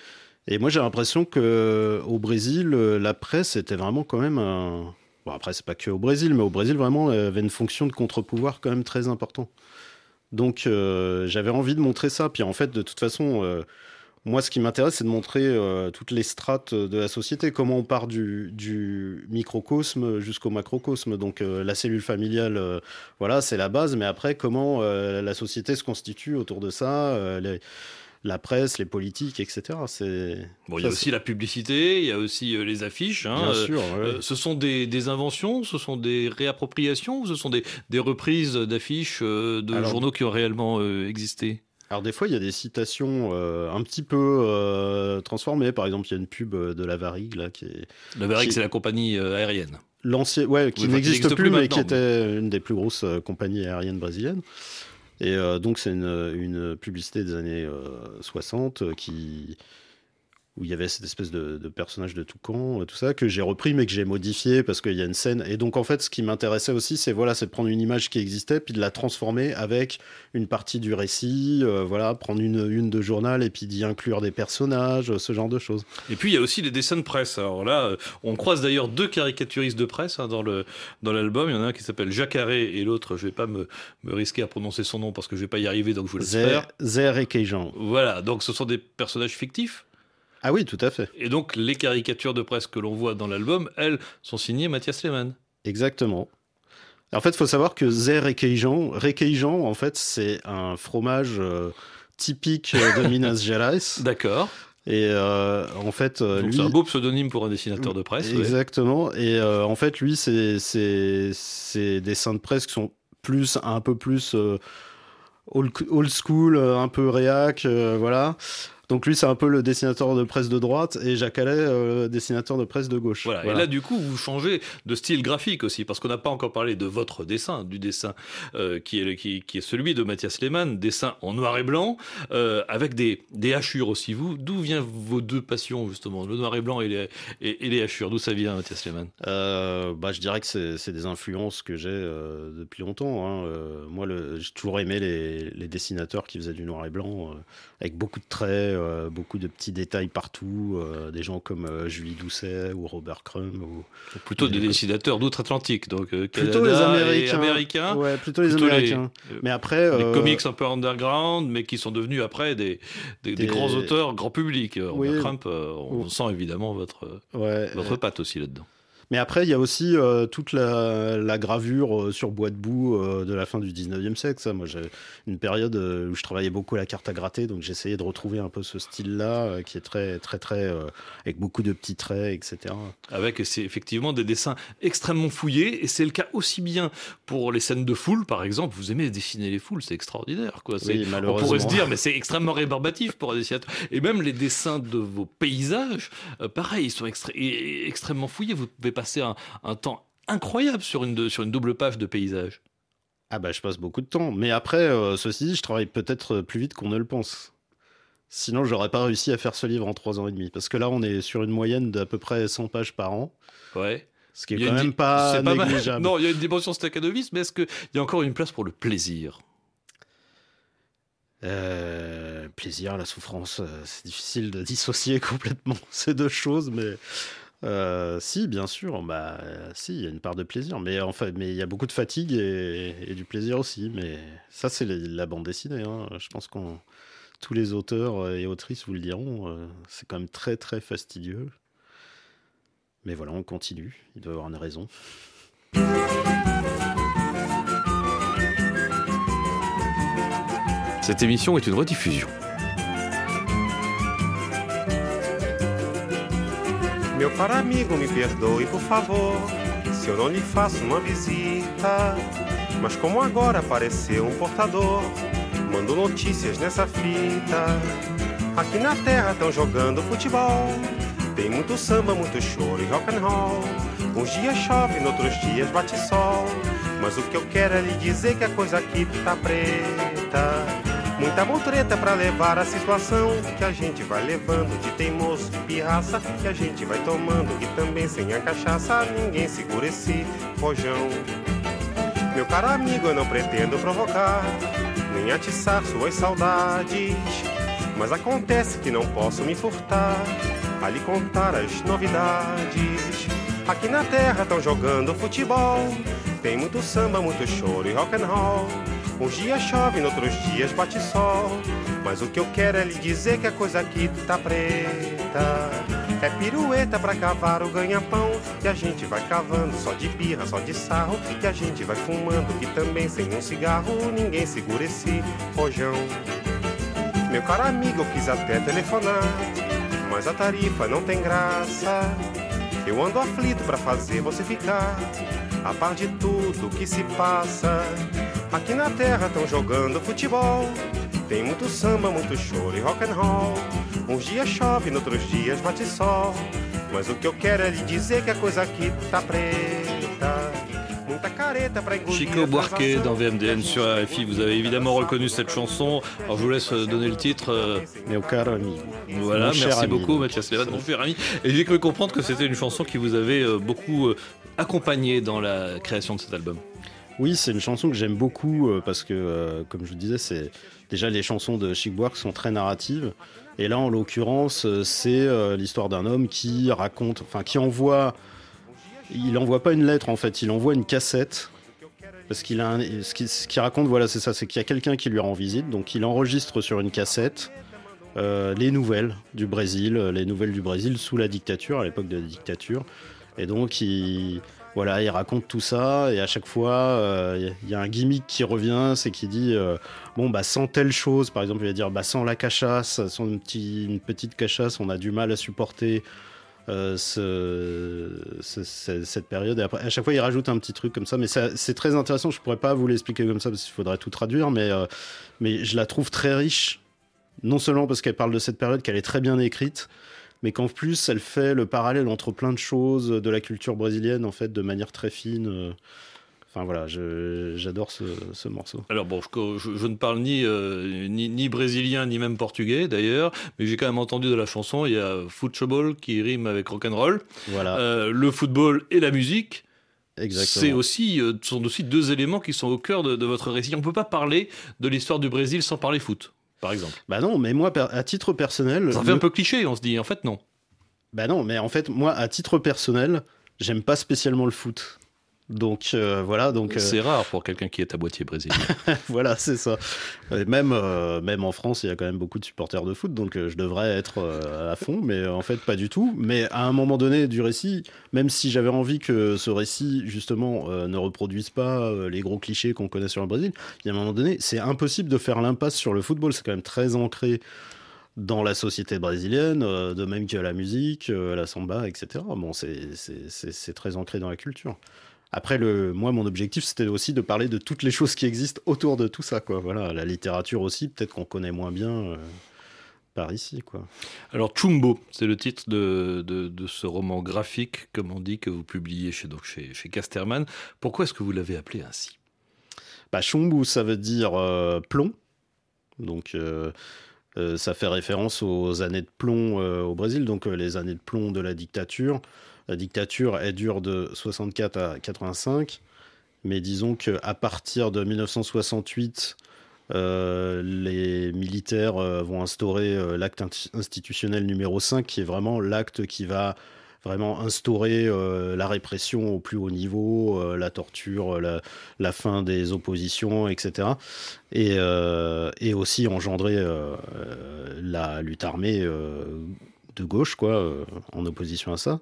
[0.48, 4.94] Et moi, j'ai l'impression que au Brésil, la presse était vraiment quand même un...
[5.26, 7.86] Bon, après, c'est pas que au Brésil, mais au Brésil, vraiment, elle avait une fonction
[7.86, 9.50] de contre-pouvoir quand même très important.
[10.32, 12.28] Donc euh, j'avais envie de montrer ça.
[12.28, 13.62] Puis en fait, de toute façon, euh,
[14.24, 17.78] moi, ce qui m'intéresse, c'est de montrer euh, toutes les strates de la société, comment
[17.78, 21.16] on part du, microcosme jusqu'au macrocosme.
[21.16, 22.80] Donc la cellule familiale,
[23.18, 23.96] voilà, c'est la base.
[23.96, 27.18] Mais après, comment la société se constitue autour de ça
[28.24, 29.78] la presse, les politiques, etc.
[29.86, 33.26] C'est bon, il y a aussi la publicité, il y a aussi euh, les affiches.
[33.26, 33.82] Hein, Bien euh, sûr.
[33.98, 37.62] Euh, ce sont des, inventions, ce sont des réappropriations, ou ce sont des,
[37.98, 41.62] reprises d'affiches de journaux qui ont réellement existé?
[41.88, 45.72] Alors des fois, il y a des citations un petit peu transformées.
[45.72, 47.86] Par exemple, il y a une pub de la Varig là qui est.
[48.18, 49.78] La Varig, c'est la compagnie aérienne.
[50.04, 54.42] L'ancien, ouais, qui n'existe plus, mais qui était une des plus grosses compagnies aériennes brésiliennes.
[55.20, 57.68] Et euh, donc, c'est une, une, publicité des années
[58.20, 59.56] 60 euh, qui,
[60.56, 63.28] où il y avait cette espèce de, de personnage de toucan, euh, tout ça, que
[63.28, 65.44] j'ai repris mais que j'ai modifié parce qu'il y a une scène.
[65.46, 68.08] Et donc en fait, ce qui m'intéressait aussi, c'est voilà, c'est de prendre une image
[68.08, 69.98] qui existait puis de la transformer avec
[70.34, 74.20] une partie du récit, euh, voilà, prendre une une de journal et puis d'y inclure
[74.20, 75.84] des personnages, ce genre de choses.
[76.10, 77.38] Et puis il y a aussi les dessins de presse.
[77.38, 80.64] Alors là, euh, on croise d'ailleurs deux caricaturistes de presse hein, dans le
[81.02, 81.50] dans l'album.
[81.50, 83.68] Il y en a un qui s'appelle Jacques Arré et l'autre, je vais pas me,
[84.04, 86.12] me risquer à prononcer son nom parce que je vais pas y arriver, donc je
[86.12, 86.68] vous laisse faire.
[86.80, 87.72] Zer et Keijan.
[87.76, 89.85] Voilà, donc ce sont des personnages fictifs.
[90.46, 91.10] Ah oui, tout à fait.
[91.16, 95.02] Et donc, les caricatures de presse que l'on voit dans l'album, elles, sont signées Mathias
[95.02, 95.34] Lehmann.
[95.64, 96.28] Exactement.
[97.12, 101.70] En fait, il faut savoir que Zer Requeijan, Requeijan, en fait, c'est un fromage euh,
[102.16, 103.80] typique de Minas Gerais.
[103.98, 104.48] D'accord.
[104.86, 108.30] Et euh, en fait, euh, lui, c'est un beau pseudomème pour un dessinateur de presse.
[108.30, 109.12] Exactement.
[109.14, 110.58] Et en fait, lui, c'est
[111.74, 114.36] des dessins de presse qui sont plus un peu plus
[115.50, 118.36] old, school, un peu réac, voilà.
[118.88, 122.08] Donc lui, c'est un peu le dessinateur de presse de droite et Jacques Allais, euh,
[122.08, 123.24] dessinateur de presse de gauche.
[123.24, 123.44] Voilà.
[123.44, 126.52] Et là, du coup, vous changez de style graphique aussi, parce qu'on n'a pas encore
[126.52, 128.14] parlé de votre dessin, du dessin
[128.54, 131.96] euh, qui, est, qui, qui, est celui de Mathias Lehmann, dessin en noir et blanc,
[132.30, 134.12] euh, avec des, des hachures aussi.
[134.14, 137.08] Vous, d'où viennent vos deux passions justement, le noir et blanc et les,
[137.40, 138.10] et, et les hachures?
[138.10, 139.08] D'où ça vient, Mathias Lehmann?
[139.26, 143.26] Euh, bah, je dirais que c'est des influences que j'ai euh, depuis longtemps.
[143.26, 143.44] Hein.
[143.46, 144.06] Euh, moi,
[144.38, 147.34] j'ai toujours aimé les, les, dessinateurs qui faisaient du noir et blanc,
[147.80, 148.75] avec beaucoup de traits,
[149.10, 150.80] beaucoup de petits détails partout,
[151.12, 153.62] des gens comme Julie Doucet ou Robert Crumb.
[153.62, 153.84] Ou...
[154.24, 157.36] Plutôt des dessinateurs d'outre-Atlantique, donc plutôt les Américains.
[157.38, 157.94] Américains.
[157.96, 159.10] Ouais, plutôt les plutôt Américains.
[159.30, 162.80] Les, mais après, les comics un peu underground, mais qui sont devenus après des,
[163.22, 163.34] des, des...
[163.34, 164.78] des grands auteurs, grand public.
[164.78, 165.08] Oui.
[165.08, 168.66] Robert Crumb, on sent évidemment votre, ouais, votre patte aussi là-dedans.
[169.10, 172.56] Mais après, il y a aussi euh, toute la, la, gravure euh, sur bois de
[172.56, 174.40] boue euh, de la fin du 19e siècle.
[174.40, 174.52] Ça.
[174.52, 174.82] Moi, j'ai
[175.28, 178.40] une période où je travaillais beaucoup à la carte à gratter, donc j'essayais de retrouver
[178.40, 180.72] un peu ce style-là, qui est très, très, très.
[181.24, 182.74] avec beaucoup de petits traits, etc.
[183.10, 186.90] Avec c'est effectivement des dessins extrêmement fouillés, et c'est le cas aussi bien
[187.26, 188.74] pour les scènes de foule, par exemple.
[188.76, 190.62] Vous aimez dessiner les foules, c'est extraordinaire.
[190.64, 190.78] Quoi.
[190.86, 193.72] Oui, on pourrait se dire, mais c'est extrêmement rébarbatif pour un dessinateur.
[193.90, 196.10] Et même les dessins de vos paysages,
[196.54, 197.32] pareil, ils sont extré
[197.86, 198.54] extrêmement fouillés.
[198.54, 202.62] Vous pouvez passer un, un, temps incroyable sur une, sur une double page de paysage.
[203.30, 204.32] Ah bah je passe beaucoup de temps.
[204.32, 207.52] Mais après, euh, ceci dit, je travaille peut-être plus vite qu'on ne le pense.
[208.28, 210.50] Sinon, j'aurais pas réussi à faire ce livre en trois ans et demi.
[210.50, 213.32] Parce que là, on est sur une moyenne d'à peu près 100 pages par an.
[213.76, 214.08] Ouais.
[214.34, 216.04] Ce qui est quand même pas, pas négligeable.
[216.04, 218.52] Non, il y a une dimension stacanoviste, mais est-ce qu'il y a encore une place
[218.52, 219.40] pour le plaisir?
[221.44, 226.96] Euh, plaisir, la souffrance, euh, c'est difficile de dissocier complètement ces deux choses, mais
[227.64, 229.38] euh, si, bien sûr, bah,
[229.74, 231.86] si, il y a une part de plaisir, mais enfin, mais il y a beaucoup
[231.86, 233.90] de fatigue et, du plaisir aussi.
[233.94, 234.18] Mais
[234.50, 235.82] ça, c'est la bande dessinée.
[235.82, 236.08] Hein.
[236.18, 236.80] Je pense qu'on
[237.40, 239.48] tous les auteurs et autrices vous le diront.
[239.48, 241.50] Euh, c'est quand même très très fastidieux.
[243.04, 244.04] Mais voilà, on continue.
[244.16, 244.88] Il doit y avoir une raison.
[251.02, 252.26] Cette émission est une rediffusion.
[257.16, 259.36] Meu caro amigo, me perdoe, por favor,
[259.94, 262.14] se eu não lhe faço uma visita.
[262.82, 265.02] Mas como agora apareceu um portador,
[265.72, 267.80] mando notícias nessa fita.
[268.54, 270.68] Aqui na terra estão jogando futebol.
[271.34, 273.64] Tem muito samba, muito choro e rock and roll.
[274.14, 276.44] Uns dias chove, noutros dias bate sol.
[277.00, 280.85] Mas o que eu quero é lhe dizer que a coisa aqui tá preta.
[281.18, 286.20] Muita mutreta pra levar a situação que a gente vai levando de teimoso, de pirraça
[286.20, 290.26] que a gente vai tomando e também sem a cachaça ninguém segura esse
[290.60, 291.08] rojão.
[292.34, 294.42] Meu caro amigo, eu não pretendo provocar
[295.14, 297.16] nem atiçar suas saudades,
[297.96, 300.22] mas acontece que não posso me furtar
[300.82, 303.26] a lhe contar as novidades.
[303.66, 305.78] Aqui na terra estão jogando futebol,
[306.42, 308.95] tem muito samba, muito choro e rock and roll.
[309.18, 311.50] Uns dias chove, noutros dias bate sol.
[312.04, 315.70] Mas o que eu quero é lhe dizer que a coisa aqui tá preta.
[316.20, 318.30] É pirueta pra cavar o ganha-pão.
[318.60, 321.18] Que a gente vai cavando só de birra, só de sarro.
[321.40, 325.22] Que a gente vai fumando, que também sem um cigarro ninguém segura esse
[325.56, 325.94] rojão.
[327.30, 329.22] Meu caro amigo, eu quis até telefonar.
[330.10, 332.02] Mas a tarifa não tem graça.
[332.86, 334.96] Eu ando aflito pra fazer você ficar
[335.64, 337.82] a par de tudo que se passa.
[338.56, 340.64] Aqui na terra estão jogando futebol.
[341.28, 343.54] Tem muito samba, muito choro e rock and roll.
[344.08, 346.34] Uns dias chove, noutros dias bate sol.
[346.90, 350.50] Mas o que eu quero é lhe dizer que a coisa aqui tá preta.
[352.10, 356.00] Chico Buarque dans VMDN sur RFI, vous avez évidemment reconnu cette chanson.
[356.24, 357.82] Alors je vous laisse donner le titre.
[358.08, 358.82] Meu caro amigo.
[359.20, 361.14] Voilà, Mon merci beaucoup Mathias Levan, mon cher ami.
[361.44, 364.16] Et j'ai cru comprendre que c'était une chanson qui vous avait euh, beaucoup euh,
[364.56, 366.56] accompagné dans la création de cet album.
[367.18, 370.18] Oui, c'est une chanson que j'aime beaucoup euh, parce que, euh, comme je vous disais,
[370.18, 370.50] c'est
[370.90, 373.12] déjà les chansons de Chic sont très narratives.
[373.58, 375.26] Et là, en l'occurrence, euh, c'est
[375.56, 378.14] l'histoire d'un homme qui raconte, enfin, qui envoie.
[379.14, 381.50] Il envoie pas une lettre en fait, il envoie une cassette.
[382.28, 383.14] Parce qu'il a un- ce
[383.46, 385.94] qu'il raconte, voilà, c'est ça, c'est qu'il y a quelqu'un qui lui rend visite, donc
[385.94, 387.52] il enregistre sur une cassette
[388.16, 392.22] les nouvelles du Brésil, les nouvelles du Brésil sous la dictature, à l'époque de la
[392.22, 392.84] dictature.
[393.36, 394.40] Et donc il,
[394.76, 398.24] voilà, il raconte tout ça, et à chaque fois, euh, il y a un gimmick
[398.28, 399.76] qui revient, c'est qu'il dit, euh,
[400.16, 403.24] bon, bah, sans telle chose, par exemple, il va dire, bah, sans la cachasse, sans
[403.26, 406.04] une, petit- une petite cachasse, on a du mal à supporter
[406.68, 409.56] euh, ce- ce- ce- cette période.
[409.58, 411.94] Et après, à chaque fois, il rajoute un petit truc comme ça, mais c'est très
[411.94, 412.30] intéressant.
[412.32, 414.86] Je pourrais pas vous l'expliquer comme ça parce qu'il faudrait tout traduire, euh,
[415.40, 416.80] mais je la trouve très riche
[417.44, 419.88] Non seulement parce qu'elle parle de cette période, qu'elle est très bien écrite,
[420.42, 424.24] mais qu'en plus, elle fait le parallèle entre plein de choses de la culture brésilienne,
[424.24, 425.74] en fait, de manière très fine.
[426.48, 428.82] Enfin voilà, j'adore ce, ce morceau.
[428.88, 432.88] Alors bon, je, je- je ne parle ni, euh, ni, ni brésilien, ni même portugais
[432.88, 436.46] d'ailleurs, mais j'ai quand même entendu de la chanson, il y a football qui rime
[436.46, 439.64] avec rock'n'roll, Voilà, Euh, le football et la musique.
[440.30, 443.74] C'est aussi, euh, sont aussi deux éléments qui sont au cœur de, de votre récit.
[443.74, 444.48] On ne peut pas parler
[444.80, 446.94] de l'histoire du Brésil sans parler foot, par exemple.
[447.08, 449.98] Bah non, mais moi, à titre personnel, Ça fait un peu cliché, on se dit.
[449.98, 450.38] En fait, non.
[451.12, 453.22] Bah non, mais en fait, moi, à titre personnel,
[453.58, 454.98] j'aime pas spécialement le foot.
[455.48, 458.56] Donc euh, voilà, donc euh, C'est rare pour quelqu'un qui est à boîtier brésilien.
[459.08, 459.78] voilà, c'est ça.
[460.32, 462.94] Et même euh, même en France, il y a quand même beaucoup de supporters de
[462.94, 466.12] foot, donc je devrais être à fond, mais en fait pas du tout.
[466.18, 470.68] Mais à un moment donné du récit, même si j'avais envie que ce récit justement
[470.68, 473.52] ne reproduise pas les gros clichés qu'on connaît sur le Brésil,
[473.84, 476.32] il y a un moment donné, c'est impossible de faire l'impasse sur le football.
[476.32, 477.40] C'est quand même très ancré
[478.16, 482.24] dans la société brésilienne, de même que la musique, la samba, etc.
[482.36, 484.76] Bon, c'est très ancré dans la culture.
[485.32, 488.62] Après, le, moi, mon objectif, c'était aussi de parler de toutes les choses qui existent
[488.64, 489.58] autour de tout ça, quoi.
[489.58, 492.16] Voilà, la littérature aussi, peut-être qu'on connaît moins bien euh,
[493.12, 493.86] par ici, quoi.
[494.30, 498.50] Alors, Chumbo, c'est le titre de, de, de ce roman graphique, comme on dit, que
[498.50, 500.46] vous publiez chez, donc chez, chez Casterman.
[500.80, 502.18] Pourquoi est-ce que vous l'avez appelé ainsi?
[503.12, 505.12] Bah, Chumbu, ça veut dire euh, plomb.
[505.98, 506.70] Donc, euh,
[507.56, 511.40] ça fait référence aux années de plomb au Brésil, donc les années de plomb de
[511.40, 512.22] la dictature.
[512.68, 515.80] La dictature, elle dure de 64 à 85.
[516.44, 519.36] Mais disons qu'à partir de 1968,
[519.94, 526.06] euh, les militaires euh, vont instaurer euh, l'acte institutionnel numéro 5, qui est vraiment l'acte
[526.06, 526.56] qui va
[527.04, 528.08] vraiment instaurer
[528.56, 533.90] la répression au plus haut niveau, la torture, la, fin des oppositions, etc.
[534.50, 534.76] Et,
[535.60, 536.56] et aussi engendrer
[537.80, 540.74] la lutte armée de gauche, quoi,
[541.12, 542.00] en opposition à ça.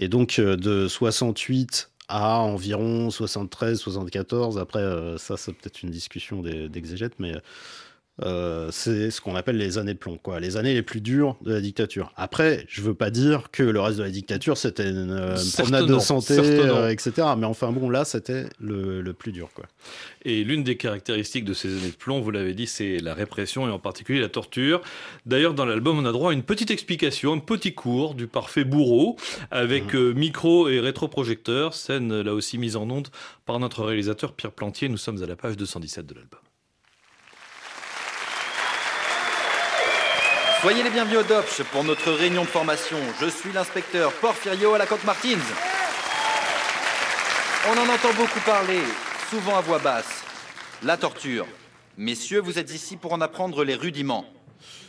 [0.00, 5.90] Et donc euh, de 68 à environ 73, 74, après euh, ça c'est peut-être une
[5.90, 7.34] discussion d'exégètes, mais
[8.22, 11.36] euh, c'est ce qu'on appelle les années de plomb, quoi, les années les plus dures
[11.42, 12.12] de la dictature.
[12.16, 15.52] Après, je veux pas dire que le reste de la dictature c'était une, euh, une
[15.52, 17.28] promenade de santé, euh, etc.
[17.38, 19.64] Mais enfin bon, là c'était le, le plus dur, quoi.
[20.24, 23.66] Et l'une des caractéristiques de ces années de plomb, vous l'avez dit, c'est la répression
[23.66, 24.82] et en particulier la torture.
[25.24, 28.64] D'ailleurs, dans l'album, on a droit à une petite explication, un petit cours du parfait
[28.64, 29.16] bourreau
[29.50, 33.08] avec euh, micro et rétroprojecteur, scène là aussi mise en onde
[33.46, 34.88] par notre réalisateur Pierre Plantier.
[34.88, 36.40] Nous sommes à la page 217 de l'album.
[40.60, 42.98] Soyez les bienvenus au DOPS pour notre réunion de formation.
[43.18, 45.38] Je suis l'inspecteur Porfirio à la Coque Martins.
[47.66, 48.82] On en entend beaucoup parler,
[49.30, 50.22] souvent à voix basse.
[50.82, 51.46] La torture.
[51.96, 54.26] Messieurs, vous êtes ici pour en apprendre les rudiments.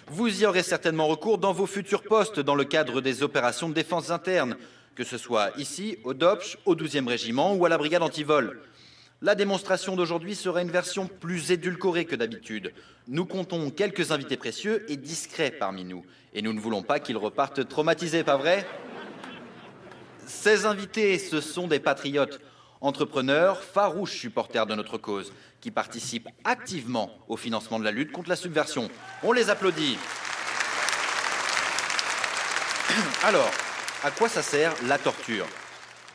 [0.08, 3.74] Vous y aurez certainement recours dans vos futurs postes dans le cadre des opérations de
[3.74, 4.58] défense interne,
[4.96, 8.60] que ce soit ici, au DOPS, au 12e régiment ou à la brigade antivol.
[9.24, 12.74] La démonstration d'aujourd'hui sera une version plus édulcorée que d'habitude.
[13.08, 16.04] Nous comptons quelques invités précieux et discrets parmi nous.
[16.34, 18.66] Et nous ne voulons pas qu'ils repartent traumatisés, pas vrai?
[20.26, 22.42] Ces invités, ce sont des patriotes,
[22.80, 28.30] entrepreneurs, farouches supporters de notre cause, qui participent activement au financement de la lutte contre
[28.30, 28.90] la subversion.
[29.22, 30.00] On les applaudit.
[33.24, 33.52] Alors,
[34.04, 35.46] à quoi ça sert la torture?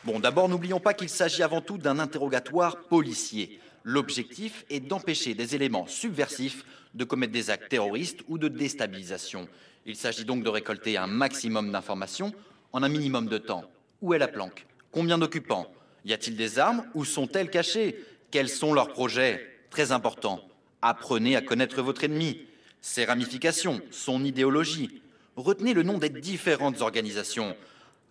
[0.07, 3.59] Bon, d'abord, n'oublions pas qu'il s'agit avant tout d'un interrogatoire policier.
[3.83, 9.49] L'objectif est d'empêcher des éléments subversifs de commettre des actes terroristes ou de déstabilisation.
[9.85, 12.33] Il s'agit donc de récolter un maximum d'informations
[12.71, 13.69] en un minimum de temps.
[14.01, 14.65] Où est la planque?
[14.93, 15.69] Combien d'occupants?
[16.05, 16.85] Y a-t-il des armes?
[16.93, 18.01] Où sont-elles cachées?
[18.31, 19.45] Quels sont leurs projets?
[19.71, 20.41] Très important.
[20.81, 22.45] Apprenez à connaître votre ennemi,
[22.79, 25.01] ses ramifications, son idéologie.
[25.35, 27.57] Retenez le nom des différentes organisations.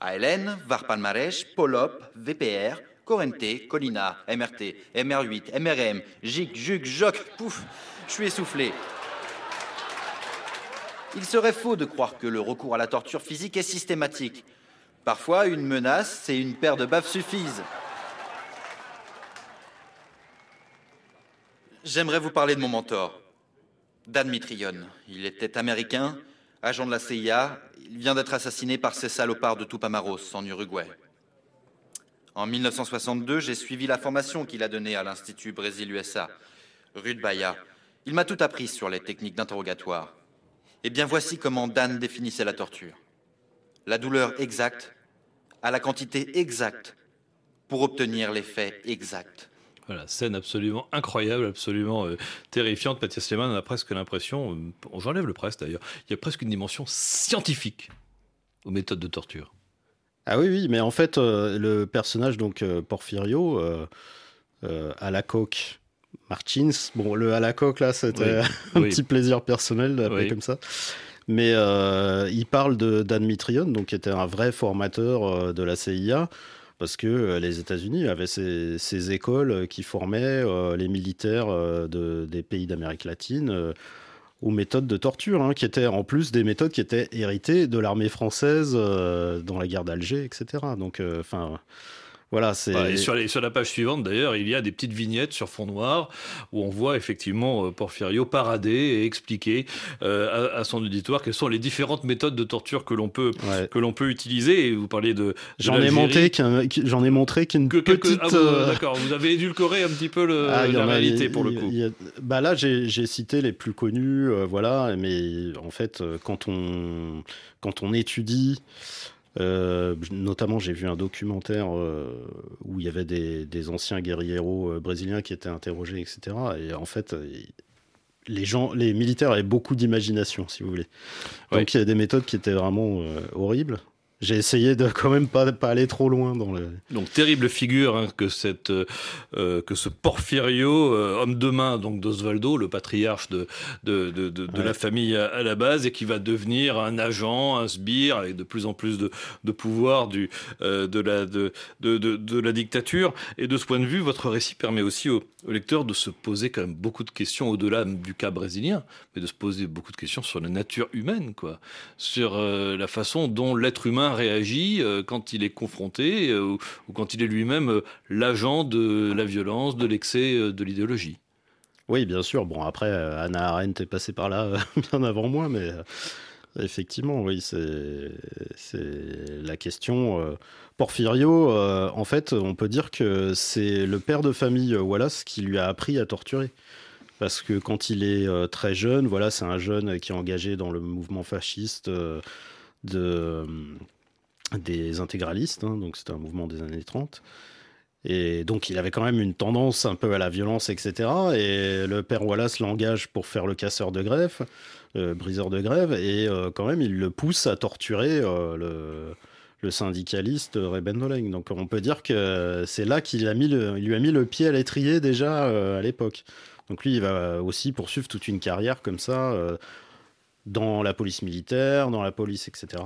[0.01, 7.63] ALN, VAR Palmarès, Polop, VPR, Corente, Colina, MRT, MR8, MRM, JIC, JUC, JOC, pouf,
[8.09, 8.73] je suis essoufflé.
[11.15, 14.45] Il serait faux de croire que le recours à la torture physique est systématique.
[15.05, 17.63] Parfois, une menace et une paire de baffes suffisent.
[21.85, 23.19] J'aimerais vous parler de mon mentor,
[24.07, 24.75] Dan Mitrion.
[25.09, 26.19] Il était américain,
[26.63, 27.61] agent de la CIA.
[27.91, 30.87] Il vient d'être assassiné par ces salopards de Tupamaros en Uruguay.
[32.35, 36.29] En 1962, j'ai suivi la formation qu'il a donnée à l'Institut Brésil-USA,
[36.95, 37.57] rue de Bahia.
[38.05, 40.15] Il m'a tout appris sur les techniques d'interrogatoire.
[40.85, 42.95] Eh bien, voici comment Dan définissait la torture.
[43.87, 44.95] La douleur exacte,
[45.63, 46.97] à la quantité exacte,
[47.69, 49.49] pour obtenir l'effet exact.
[49.87, 52.17] Voilà, scène absolument incroyable, absolument euh,
[52.51, 53.01] terrifiante.
[53.01, 56.51] Mathias Lehmann a presque l'impression, euh, j'enlève le presse d'ailleurs, il y a presque une
[56.51, 57.91] dimension scientifique
[58.65, 59.53] aux méthodes de torture.
[60.27, 63.61] Ah oui, oui, mais en fait, euh, le personnage, donc Porfirio,
[64.63, 65.79] à la coque,
[66.31, 68.41] Martins, bon, le à la coque, là, c'était
[68.75, 70.59] un petit plaisir personnel d'appeler comme ça.
[71.29, 76.29] Mais il parle de Dan Mitrion, donc qui était un vrai formateur de la CIA
[76.79, 82.27] parce que euh, les États-Unis avaient ces, écoles qui formaient euh, les militaires euh, de,
[82.27, 83.75] des pays d'Amérique latine
[84.43, 87.79] aux méthodes de torture, hein, qui étaient en plus des méthodes qui étaient héritées de
[87.79, 90.63] l'armée française dans la guerre d'Alger, etc.
[90.79, 91.59] Donc, enfin.
[92.33, 92.93] Voilà, c'est.
[92.93, 95.65] et sur, sur, la page suivante, d'ailleurs, il y a des petites vignettes sur fond
[95.65, 96.09] noir
[96.53, 99.65] où on voit effectivement euh, Porfirio parader et expliquer
[100.03, 103.31] euh, à, son auditoire quelles sont les différentes méthodes de torture que l'on peut
[103.71, 104.67] que l'on peut utiliser.
[104.67, 105.35] Et vous parlez de.
[105.61, 106.33] J'en ai montré
[106.85, 108.19] j'en ai montré qu'une petite.
[108.21, 111.53] Ah, euh, d'accord, vous avez édulcoré un petit peu le, ah, la réalité pour le
[111.53, 111.73] coup.
[112.21, 117.23] bah là, j'ai cité les plus connus, voilà, mais en fait, quand on
[117.61, 118.61] quand on étudie.
[119.39, 122.27] Euh, notamment, j'ai vu un documentaire euh,
[122.65, 126.37] où il y avait des, anciens guerrieros euh, brésiliens qui étaient interrogés, etc.
[126.59, 127.15] Et en fait,
[128.27, 130.87] les gens, les militaires avaient beaucoup d'imagination, si vous voulez.
[131.53, 133.03] Donc il y a des méthodes qui étaient vraiment
[133.35, 133.81] horribles.
[134.23, 136.71] J'ai essayé de quand même pas, pas aller trop loin dans le.
[136.91, 142.01] Donc terrible figure hein, que cette euh, que ce Porfirio, euh, homme de main donc
[142.01, 143.47] d'Osvaldo, le patriarche de
[143.85, 147.69] de, de, de, la famille à, la base et qui va devenir un agent, un
[147.69, 149.11] sbire avec de plus en plus de,
[149.45, 150.31] de pouvoir du
[150.63, 153.13] euh, de la de, de, de, la dictature.
[153.37, 156.09] Et de ce point de vue, votre récit permet aussi au, au lecteur de se
[156.09, 158.83] poser quand même beaucoup de questions au-delà du cas brésilien,
[159.15, 161.61] mais de se poser beaucoup de questions sur la nature humaine, quoi,
[161.99, 166.57] sur la façon dont l'être humain réagit euh, quand il est confronté euh,
[166.89, 171.19] ou quand il est lui-même euh, l'agent de la violence, de l'excès, de l'idéologie.
[171.89, 172.47] Oui, bien sûr.
[172.47, 174.53] Bon, après, Anna Arendt est passée par là
[174.91, 175.71] bien avant moi, mais
[176.59, 178.11] effectivement, oui, c'est
[179.43, 180.37] la question.
[180.77, 185.59] Porfirio, en fait, on peut dire que c'est le père de famille Wallace qui lui
[185.59, 186.51] a appris à torturer.
[187.21, 190.73] Parce que quand il est très jeune, voilà, c'est un jeune qui est engagé dans
[190.73, 191.89] le mouvement fasciste
[192.87, 193.47] de
[194.59, 197.23] des intégralistes, hein, donc c'était un mouvement des années 30.
[198.09, 201.09] Et donc il avait quand même une tendance un peu à la violence, etc.
[201.35, 204.43] Et le père Wallace l'engage pour faire le casseur de greffe,
[204.95, 209.17] le briseur de grève, et euh, quand même il le pousse à torturer euh, le,
[209.69, 211.29] syndicaliste Ray Bendoleng.
[211.33, 214.13] Donc on peut dire que c'est là qu'il a mis le, il lui a mis
[214.13, 216.25] le pied à l'étrier déjà euh, à l'époque.
[216.71, 219.35] Donc lui il va aussi poursuivre toute une carrière comme ça
[220.47, 222.81] dans la police militaire, dans la police, etc.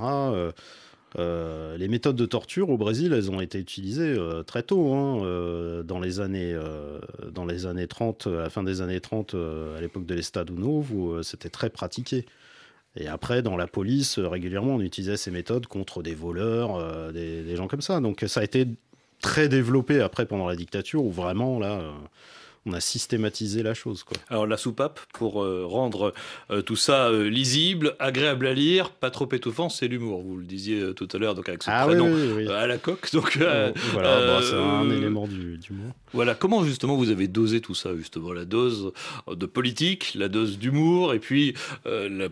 [1.19, 5.23] Euh, les méthodes de torture au Brésil, elles ont été utilisées euh, très tôt, hein,
[5.25, 6.57] euh, dans, les années,
[7.31, 9.35] dans les années 30, à la fin des années 30,
[9.77, 12.25] à l'époque de l'Estado Novo, c'était très pratiqué.
[12.97, 17.55] Et après, dans la police, régulièrement, on utilisait ces méthodes contre des voleurs, des, des,
[17.55, 18.01] gens comme ça.
[18.01, 18.67] Donc ça a été
[19.21, 21.93] très développé après pendant la dictature, où vraiment, là
[22.65, 24.03] on a systématisé la chose.
[24.03, 24.17] Quoi.
[24.29, 26.13] Alors la soupape, pour euh, rendre
[26.51, 30.21] euh, tout ça euh, lisible, agréable à lire, pas trop étouffant, c'est l'humour.
[30.21, 32.13] Vous le disiez tout à l'heure, donc avec ce ah prénom
[32.49, 33.11] à la coque.
[33.13, 35.93] Donc voilà, c'est un élément d'humour.
[36.13, 38.91] Voilà, comment justement vous avez dosé tout ça justement, la dose
[39.27, 41.55] de politique, la dose d'humour, et puis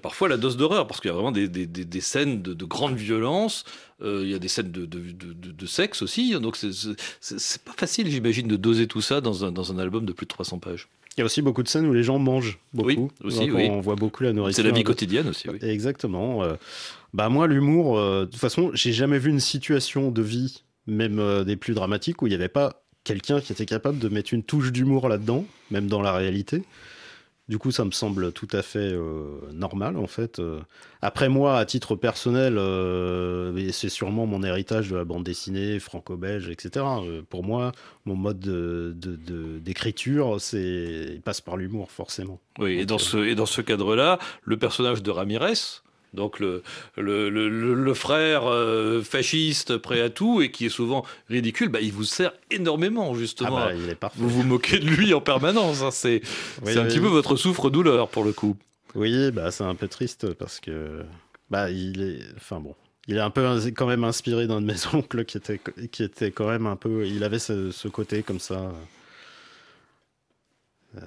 [0.02, 2.66] parfois la dose d'horreur, parce qu'il y a vraiment des, des, des scènes de, de
[2.66, 3.66] grande violence.
[4.02, 8.10] Euh, il y a des scènes de, de, de, sexe aussi, donc c'est pas facile,
[8.10, 10.88] j'imagine, de doser tout ça dans un, dans un album de plus de 300 pages.
[11.18, 13.12] Il y a aussi beaucoup de scènes où les gens mangent beaucoup.
[13.22, 13.68] Oui, aussi, oui.
[13.70, 14.64] On voit beaucoup la nourriture.
[14.64, 15.50] C'est la vie quotidienne aussi.
[15.50, 15.58] Oui.
[15.62, 16.44] Exactement.
[16.44, 16.54] Euh,
[17.14, 21.44] bah moi, l'humour, euh, de toute façon, j'ai jamais vu une situation de vie, même
[21.44, 24.44] des plus dramatiques, où il n'y avait pas quelqu'un qui était capable de mettre une
[24.44, 26.64] touche d'humour là-dedans, même dans la réalité.
[27.50, 30.38] Du coup, ça me semble tout à fait euh, normal, en fait.
[30.38, 30.60] Euh.
[31.02, 36.48] Après moi, à titre personnel, euh, c'est sûrement mon héritage de la bande dessinée franco-belge,
[36.50, 36.86] etc.
[37.28, 37.72] pour moi,
[38.06, 38.40] mon mode
[39.64, 42.40] d'écriture, de, il passe par l'humour, forcément.
[42.60, 45.82] Oui, et dans, ce, et dans ce cadre-là, le personnage de Ramirez,
[46.14, 46.64] donc le,
[46.98, 51.92] le, le, frère euh, fasciste prêt à tout et qui est souvent ridicule, bah, il
[51.92, 53.58] vous sert énormément justement.
[53.58, 54.18] Ah bah, il est parfait.
[54.20, 55.84] Vous vous moquez de lui en permanence.
[55.84, 55.92] Hein.
[55.92, 56.22] C'est
[56.66, 58.58] un petit peu votre souffre-douleur pour le coup.
[58.96, 61.04] Oui, bah, c'est un peu triste parce que
[61.52, 62.20] bah, il est...
[62.38, 62.76] Enfin bon,
[63.08, 63.46] il est un peu
[63.76, 67.06] quand même inspiré d'un de mes oncles qui était, qui était quand même un peu...
[67.06, 68.72] Il avait ce, côté comme ça.
[70.98, 71.02] Euh,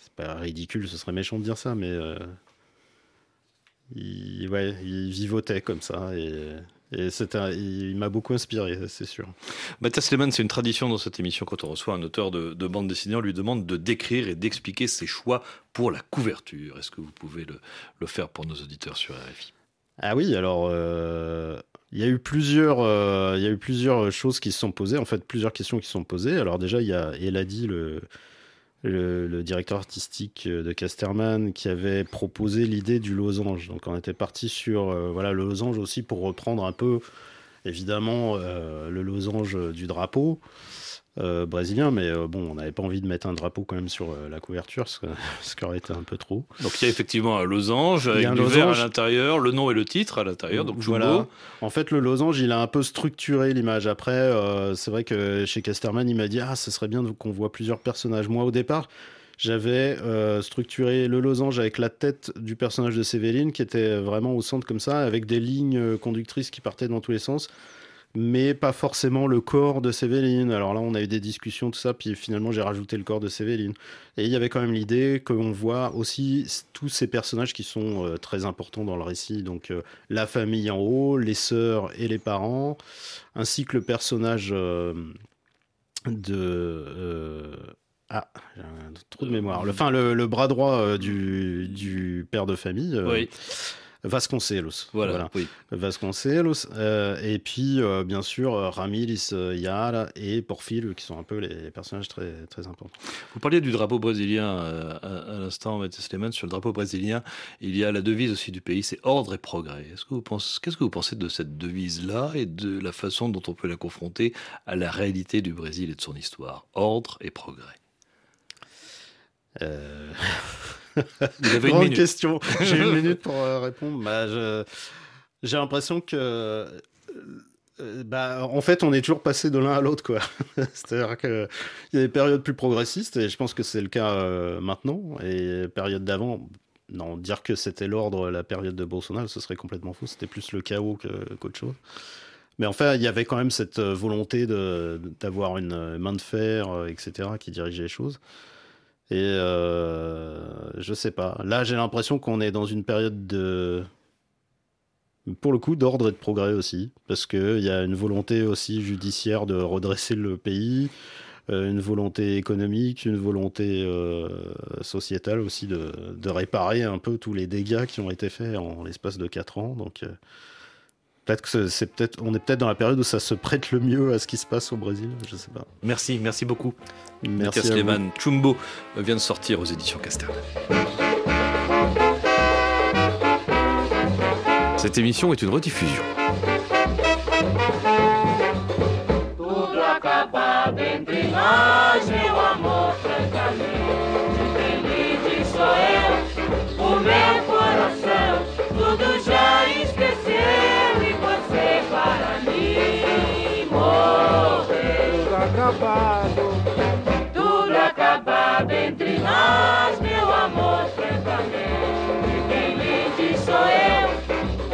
[0.00, 1.90] c'est pas ridicule, ce serait méchant de dire ça, mais...
[1.90, 2.16] Euh,
[3.94, 6.32] il, ouais, il vivotait comme ça et
[6.90, 9.28] Et c'est un- il m'a beaucoup inspiré, c'est sûr.
[9.82, 12.66] Mathias Lehmann, c'est une tradition dans cette émission quand on reçoit un auteur de, de
[12.66, 15.42] bande dessinée, on lui demande de décrire et d'expliquer ses choix
[15.74, 16.78] pour la couverture.
[16.78, 17.60] Est-ce que vous pouvez le,
[18.00, 19.52] le faire pour nos auditeurs sur RFI
[19.98, 21.60] Ah oui, alors euh,
[21.92, 24.72] il y a eu plusieurs, euh, il y a eu plusieurs choses qui se sont
[24.72, 26.38] posées, en fait plusieurs questions qui se sont posées.
[26.38, 28.00] Alors déjà, il y a Eladi, le,
[28.82, 33.68] le, directeur artistique de Casterman, qui avait proposé l'idée du losange.
[33.68, 37.00] Donc on était parti sur euh, voilà le losange aussi pour reprendre un peu,
[37.64, 40.40] évidemment, euh, le losange du drapeau.
[41.20, 43.88] Euh, brésilien, mais euh, bon, on n'avait pas envie de mettre un drapeau quand même
[43.88, 45.06] sur euh, la couverture, ce, que-
[45.42, 46.44] ce qui aurait été un peu trop.
[46.62, 48.82] Donc il y a effectivement un losange avec un du verre à losange.
[48.84, 50.98] l'intérieur, le nom et le titre à l'intérieur, donc Jumbo.
[50.98, 51.26] Voilà.
[51.60, 53.86] En fait, le losange, il a un peu structuré l'image.
[53.86, 54.30] Après,
[54.76, 57.80] c'est vrai que chez Casterman, il m'a dit Ah, ce serait bien qu'on voit plusieurs
[57.80, 58.28] personnages.
[58.28, 58.88] Moi, au départ,
[59.38, 64.34] j'avais euh, structuré le losange avec la tête du personnage de Sévéline, qui était vraiment
[64.34, 67.48] au centre comme ça, avec des lignes conductrices qui partaient dans tous les sens.
[68.14, 70.50] Mais pas forcément le corps de Sévéline.
[70.50, 73.20] Alors là, on a eu des discussions, tout ça, puis finalement, j'ai rajouté le corps
[73.20, 73.74] de Sévéline.
[74.16, 78.06] Et il y avait quand même l'idée qu'on voit aussi tous ces personnages qui sont
[78.06, 79.42] euh, très importants dans le récit.
[79.42, 82.78] Donc, euh, la famille en haut, les sœurs et les parents,
[83.34, 84.94] ainsi que le personnage euh,
[86.06, 87.52] de.
[88.08, 89.64] ah, j'ai un trou de mémoire.
[89.68, 92.98] Enfin, le, le bras droit du, du père de famille.
[93.06, 93.28] Oui.
[94.04, 94.88] Vasconcelos.
[94.92, 95.48] Voilà, oui.
[95.72, 96.66] Vasconcelos.
[96.74, 101.38] euh, et puis, euh, bien sûr, euh, Ramilis, Yara et Porfile, qui sont un peu
[101.38, 102.96] les personnages très, très importants.
[103.34, 106.30] Vous parliez du drapeau brésilien à, à l'instant, Mathias Lehmann.
[106.30, 107.24] Sur le drapeau brésilien,
[107.60, 109.86] il y a la devise aussi du pays, c'est ordre et progrès.
[109.92, 113.28] Est-ce que vous pensez, qu'est-ce que vous pensez de cette devise-là et de la façon
[113.28, 114.32] dont on peut la confronter
[114.66, 116.66] à la réalité du Brésil et de son histoire?
[116.74, 117.74] Ordre et progrès.
[119.62, 120.12] Euh,
[121.60, 122.40] Grande question.
[122.60, 124.02] J'ai une minute pour euh, répondre.
[124.02, 124.26] Bah,
[125.42, 126.16] J'ai l'impression que.
[126.16, 130.20] euh, bah, en fait, on est toujours passé de l'un à l'autre, quoi.
[130.56, 131.48] C'est-à-dire qu'il
[131.92, 135.16] y a des périodes plus progressistes, et je pense que c'est le cas euh, maintenant.
[135.22, 136.48] Et période d'avant,
[136.90, 140.06] non, dire que c'était l'ordre, la période de Bolsonaro, ce serait complètement faux.
[140.06, 140.98] C'était plus le chaos
[141.40, 141.74] qu'autre chose.
[142.58, 146.20] Mais enfin, il y avait quand même cette euh, volonté d'avoir une euh, main de
[146.20, 148.18] fer, euh, etc., qui dirigeait les choses.
[149.10, 151.40] Et euh, je sais pas.
[151.44, 153.84] Là, j'ai l'impression qu'on est dans une période de.
[155.40, 156.90] Pour le coup, d'ordre et de progrès aussi.
[157.06, 160.90] Parce qu'il y a une volonté aussi judiciaire de redresser le pays,
[161.50, 164.28] euh, une volonté économique, une volonté euh,
[164.82, 165.90] sociétale aussi de,
[166.30, 169.74] réparer un peu tous les dégâts qui ont été faits en l'espace de 4 ans.
[169.74, 170.04] Donc.
[171.28, 173.80] Peut-être que c'est- peut-être, on est peut-être dans la période où ça se prête le
[173.80, 175.60] mieux à ce qui se passe au Brésil, je sais pas.
[175.82, 176.72] Merci, merci beaucoup.
[177.22, 177.74] Merci vous.
[177.74, 178.56] Lehmann, Chumbo
[178.96, 180.34] euh, vient de sortir aux éditions Casterman.
[184.78, 186.02] Cette émission est une rediffusion.
[189.36, 192.67] Tudo acabado entre nós, meu amor,
[205.68, 206.32] acabado.
[207.32, 212.38] Tudo acabado entre nós, meu amor, francamente.
[212.48, 214.08] Feliz sou eu,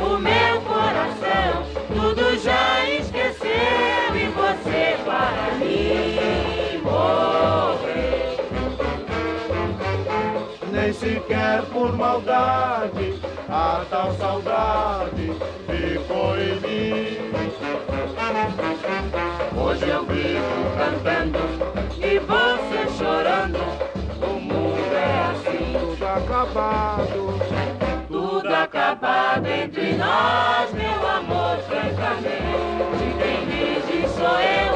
[0.07, 1.65] o meu coração.
[1.89, 8.37] Tudo já esqueceu e você para mim morreu.
[10.71, 15.33] nem sequer por maldade a tal saudade
[19.95, 21.39] eu vivo cantando
[21.99, 23.61] e você chorando.
[24.21, 27.39] O mundo é assim, Tudo acabado,
[28.09, 33.07] tudo acabado entre nós, meu amor, francamente.
[33.21, 34.75] Quem vive sou eu,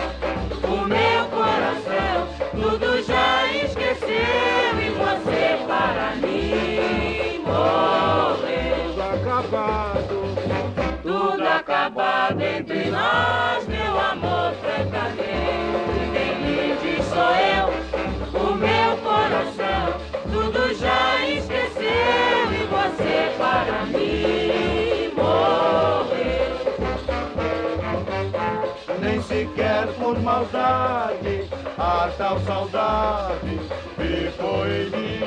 [0.72, 2.28] o meu coração.
[2.52, 8.88] Tudo já esqueceu e você para mim morreu.
[8.88, 10.07] tudo acabado,
[11.88, 15.22] Acabado entre nós, meu amor, francamente.
[16.12, 17.68] Quem vive sou eu,
[18.38, 19.96] o meu coração.
[20.30, 26.58] Tudo já esqueceu e você para mim morreu.
[29.00, 33.58] nem sequer por maldade a tal saudade
[33.96, 35.20] ficou em mim.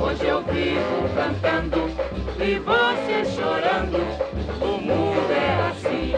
[0.00, 1.97] Hoje eu vivo cantando
[2.48, 3.98] e você chorando.
[4.60, 6.12] O mundo é assim.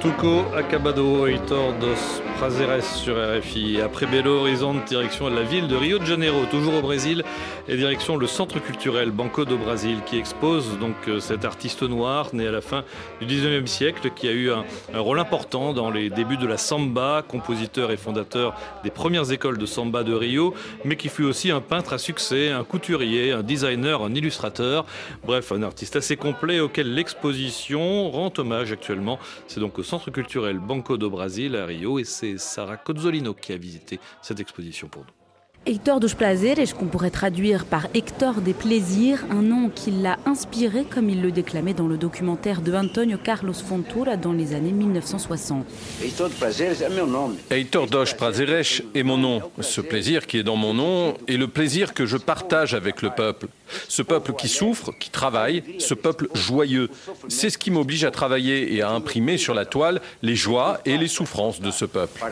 [0.00, 3.80] Tuco Acabado, Heitor dos Prazeres sur RFI.
[3.80, 7.22] Après Belo Horizonte, direction la ville de Rio de Janeiro, toujours au Brésil,
[7.68, 12.28] et direction le centre culturel Banco do Brasil, qui expose donc euh, cet artiste noir
[12.32, 12.84] né à la fin
[13.20, 14.64] du 19e siècle, qui a eu un
[14.94, 19.66] rôle important dans les débuts de la samba, compositeur et fondateur des premières écoles de
[19.66, 20.54] samba de Rio,
[20.84, 24.84] mais qui fut aussi un peintre à succès, un couturier, un designer, un illustrateur,
[25.24, 29.18] bref, un artiste assez complet auquel l'exposition rend hommage actuellement.
[29.46, 33.52] C'est donc au centre culturel Banco do Brasil à Rio et c'est Sarah Cozzolino qui
[33.52, 35.23] a visité cette exposition pour nous.
[35.66, 40.84] Hector dos Plazeres, qu'on pourrait traduire par Hector des plaisirs, un nom qui l'a inspiré
[40.84, 45.64] comme il le déclamait dans le documentaire de Antonio Carlos Fontoura dans les années 1960.
[46.02, 47.36] Heitor de Prazeres é meu nome.
[47.50, 49.40] Heitor dos Prazeres est mon nom.
[49.60, 53.08] Ce plaisir qui est dans mon nom est le plaisir que je partage avec le
[53.08, 53.46] peuple.
[53.88, 56.90] Ce peuple qui souffre, qui travaille, ce peuple joyeux.
[57.28, 60.98] C'est ce qui m'oblige à travailler et à imprimer sur la toile les joies et
[60.98, 62.22] les souffrances de ce peuple.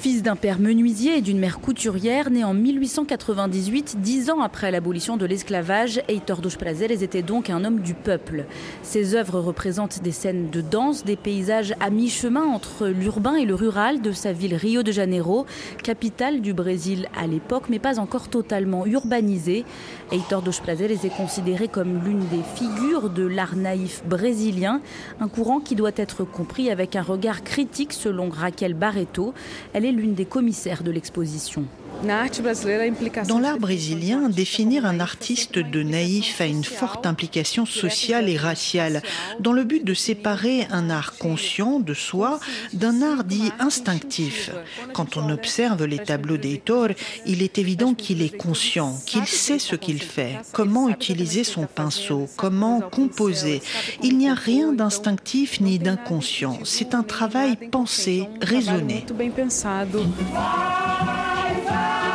[0.00, 5.18] Fils d'un père menuisier et d'une mère couturière, né en 1898, dix ans après l'abolition
[5.18, 8.46] de l'esclavage, Heitor dos Prazeres était donc un homme du peuple.
[8.82, 13.54] Ses œuvres représentent des scènes de danse, des paysages à mi-chemin entre l'urbain et le
[13.54, 15.44] rural de sa ville Rio de Janeiro,
[15.84, 19.66] capitale du Brésil à l'époque, mais pas encore totalement urbanisée.
[20.10, 24.80] Heitor dos Prazeres est considéré comme l'une des figures de l'art naïf brésilien,
[25.20, 29.34] un courant qui doit être compris avec un regard critique selon Raquel Barreto.
[29.74, 31.64] Elle est l'une des commissaires de l'exposition.
[33.26, 39.02] Dans l'art brésilien, définir un artiste de naïf a une forte implication sociale et raciale,
[39.40, 42.38] dans le but de séparer un art conscient de soi
[42.72, 44.50] d'un art dit instinctif.
[44.92, 46.88] Quand on observe les tableaux d'Heitor,
[47.26, 52.28] il est évident qu'il est conscient, qu'il sait ce qu'il fait, comment utiliser son pinceau,
[52.36, 53.60] comment composer.
[54.02, 56.58] Il n'y a rien d'instinctif ni d'inconscient.
[56.64, 59.04] C'est un travail pensé, raisonné.
[61.68, 62.07] fire.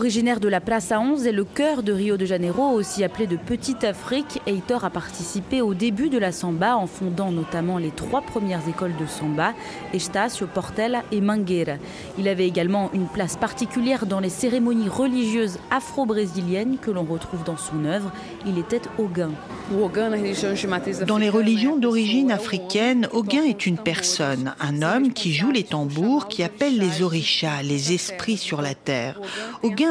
[0.00, 3.26] Originaire de la Place à 11 et le cœur de Rio de Janeiro, aussi appelé
[3.26, 7.90] de Petite Afrique, Heitor a participé au début de la samba en fondant notamment les
[7.90, 9.52] trois premières écoles de samba,
[9.92, 11.74] Estácio, Portela et Mangueira.
[12.16, 17.58] Il avait également une place particulière dans les cérémonies religieuses afro-brésiliennes que l'on retrouve dans
[17.58, 18.10] son œuvre.
[18.46, 19.34] Il était Ogum.
[21.06, 26.26] Dans les religions d'origine africaine, Ogum est une personne, un homme qui joue les tambours,
[26.26, 29.20] qui appelle les orishas, les esprits sur la terre.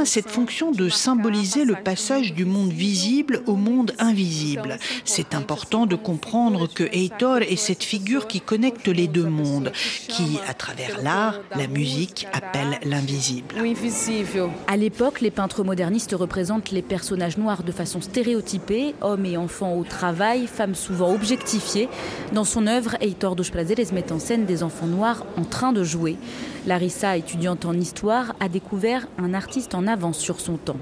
[0.05, 4.77] Cette fonction de symboliser le passage du monde visible au monde invisible.
[5.03, 9.71] C'est important de comprendre que Heitor est cette figure qui connecte les deux mondes,
[10.07, 13.55] qui, à travers l'art, la musique, appelle l'invisible.
[14.67, 19.75] À l'époque, les peintres modernistes représentent les personnages noirs de façon stéréotypée, hommes et enfants
[19.75, 21.89] au travail, femmes souvent objectifiées.
[22.31, 25.83] Dans son œuvre, Heitor dos Prazeres met en scène des enfants noirs en train de
[25.83, 26.17] jouer.
[26.65, 30.77] Larissa, étudiante en histoire, a découvert un artiste en avance sur son temps.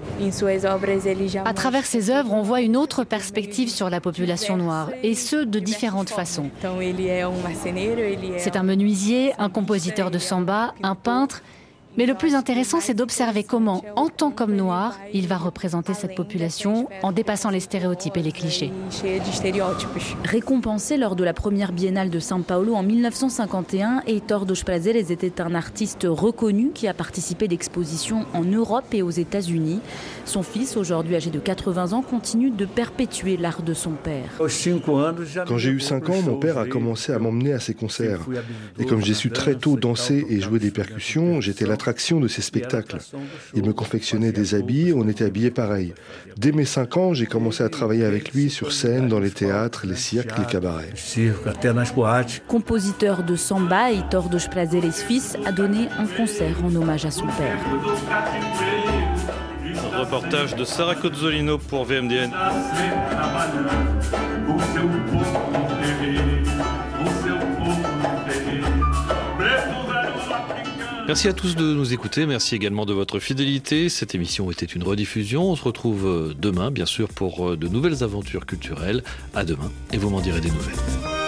[1.45, 5.37] À travers ses œuvres, on voit une autre perspective sur la population noire, et ce,
[5.37, 6.51] de différentes façons.
[8.37, 11.41] C'est un menuisier, un compositeur de samba, un peintre,
[11.97, 16.15] mais le plus intéressant, c'est d'observer comment, en tant qu'homme noir, il va représenter cette
[16.15, 18.71] population en dépassant les stéréotypes et les clichés.
[20.23, 25.41] Récompensé lors de la première biennale de São Paulo en 1951, Heitor dos Prazeres était
[25.41, 29.79] un artiste reconnu qui a participé d'expositions en Europe et aux États-Unis.
[30.25, 34.39] Son fils, aujourd'hui âgé de 80 ans, continue de perpétuer l'art de son père.
[35.47, 38.19] Quand j'ai eu 5 ans, mon père a commencé à m'emmener à ses concerts.
[38.77, 42.97] Et comme j'ai su très tôt danser et jouer des percussions, j'étais de ces spectacles.
[43.53, 45.93] Il me confectionnait des habits, on était habillés pareil.
[46.37, 49.85] Dès mes 5 ans, j'ai commencé à travailler avec lui sur scène, dans les théâtres,
[49.87, 50.93] les cirques, les cabarets.
[52.47, 57.27] Compositeur de samba, Heitor dos Prazeres fils a donné un concert en hommage à son
[57.27, 57.59] père.
[59.97, 62.31] Reportage de Sarah Cozzolino pour VMDN.
[71.07, 72.25] Merci à tous de nous écouter.
[72.25, 73.87] Merci également de votre fidélité.
[73.87, 75.43] Cette émission était une rediffusion.
[75.43, 79.03] On se retrouve demain, bien sûr, pour de nouvelles aventures culturelles.
[79.33, 81.26] À demain et vous m'en direz des nouvelles.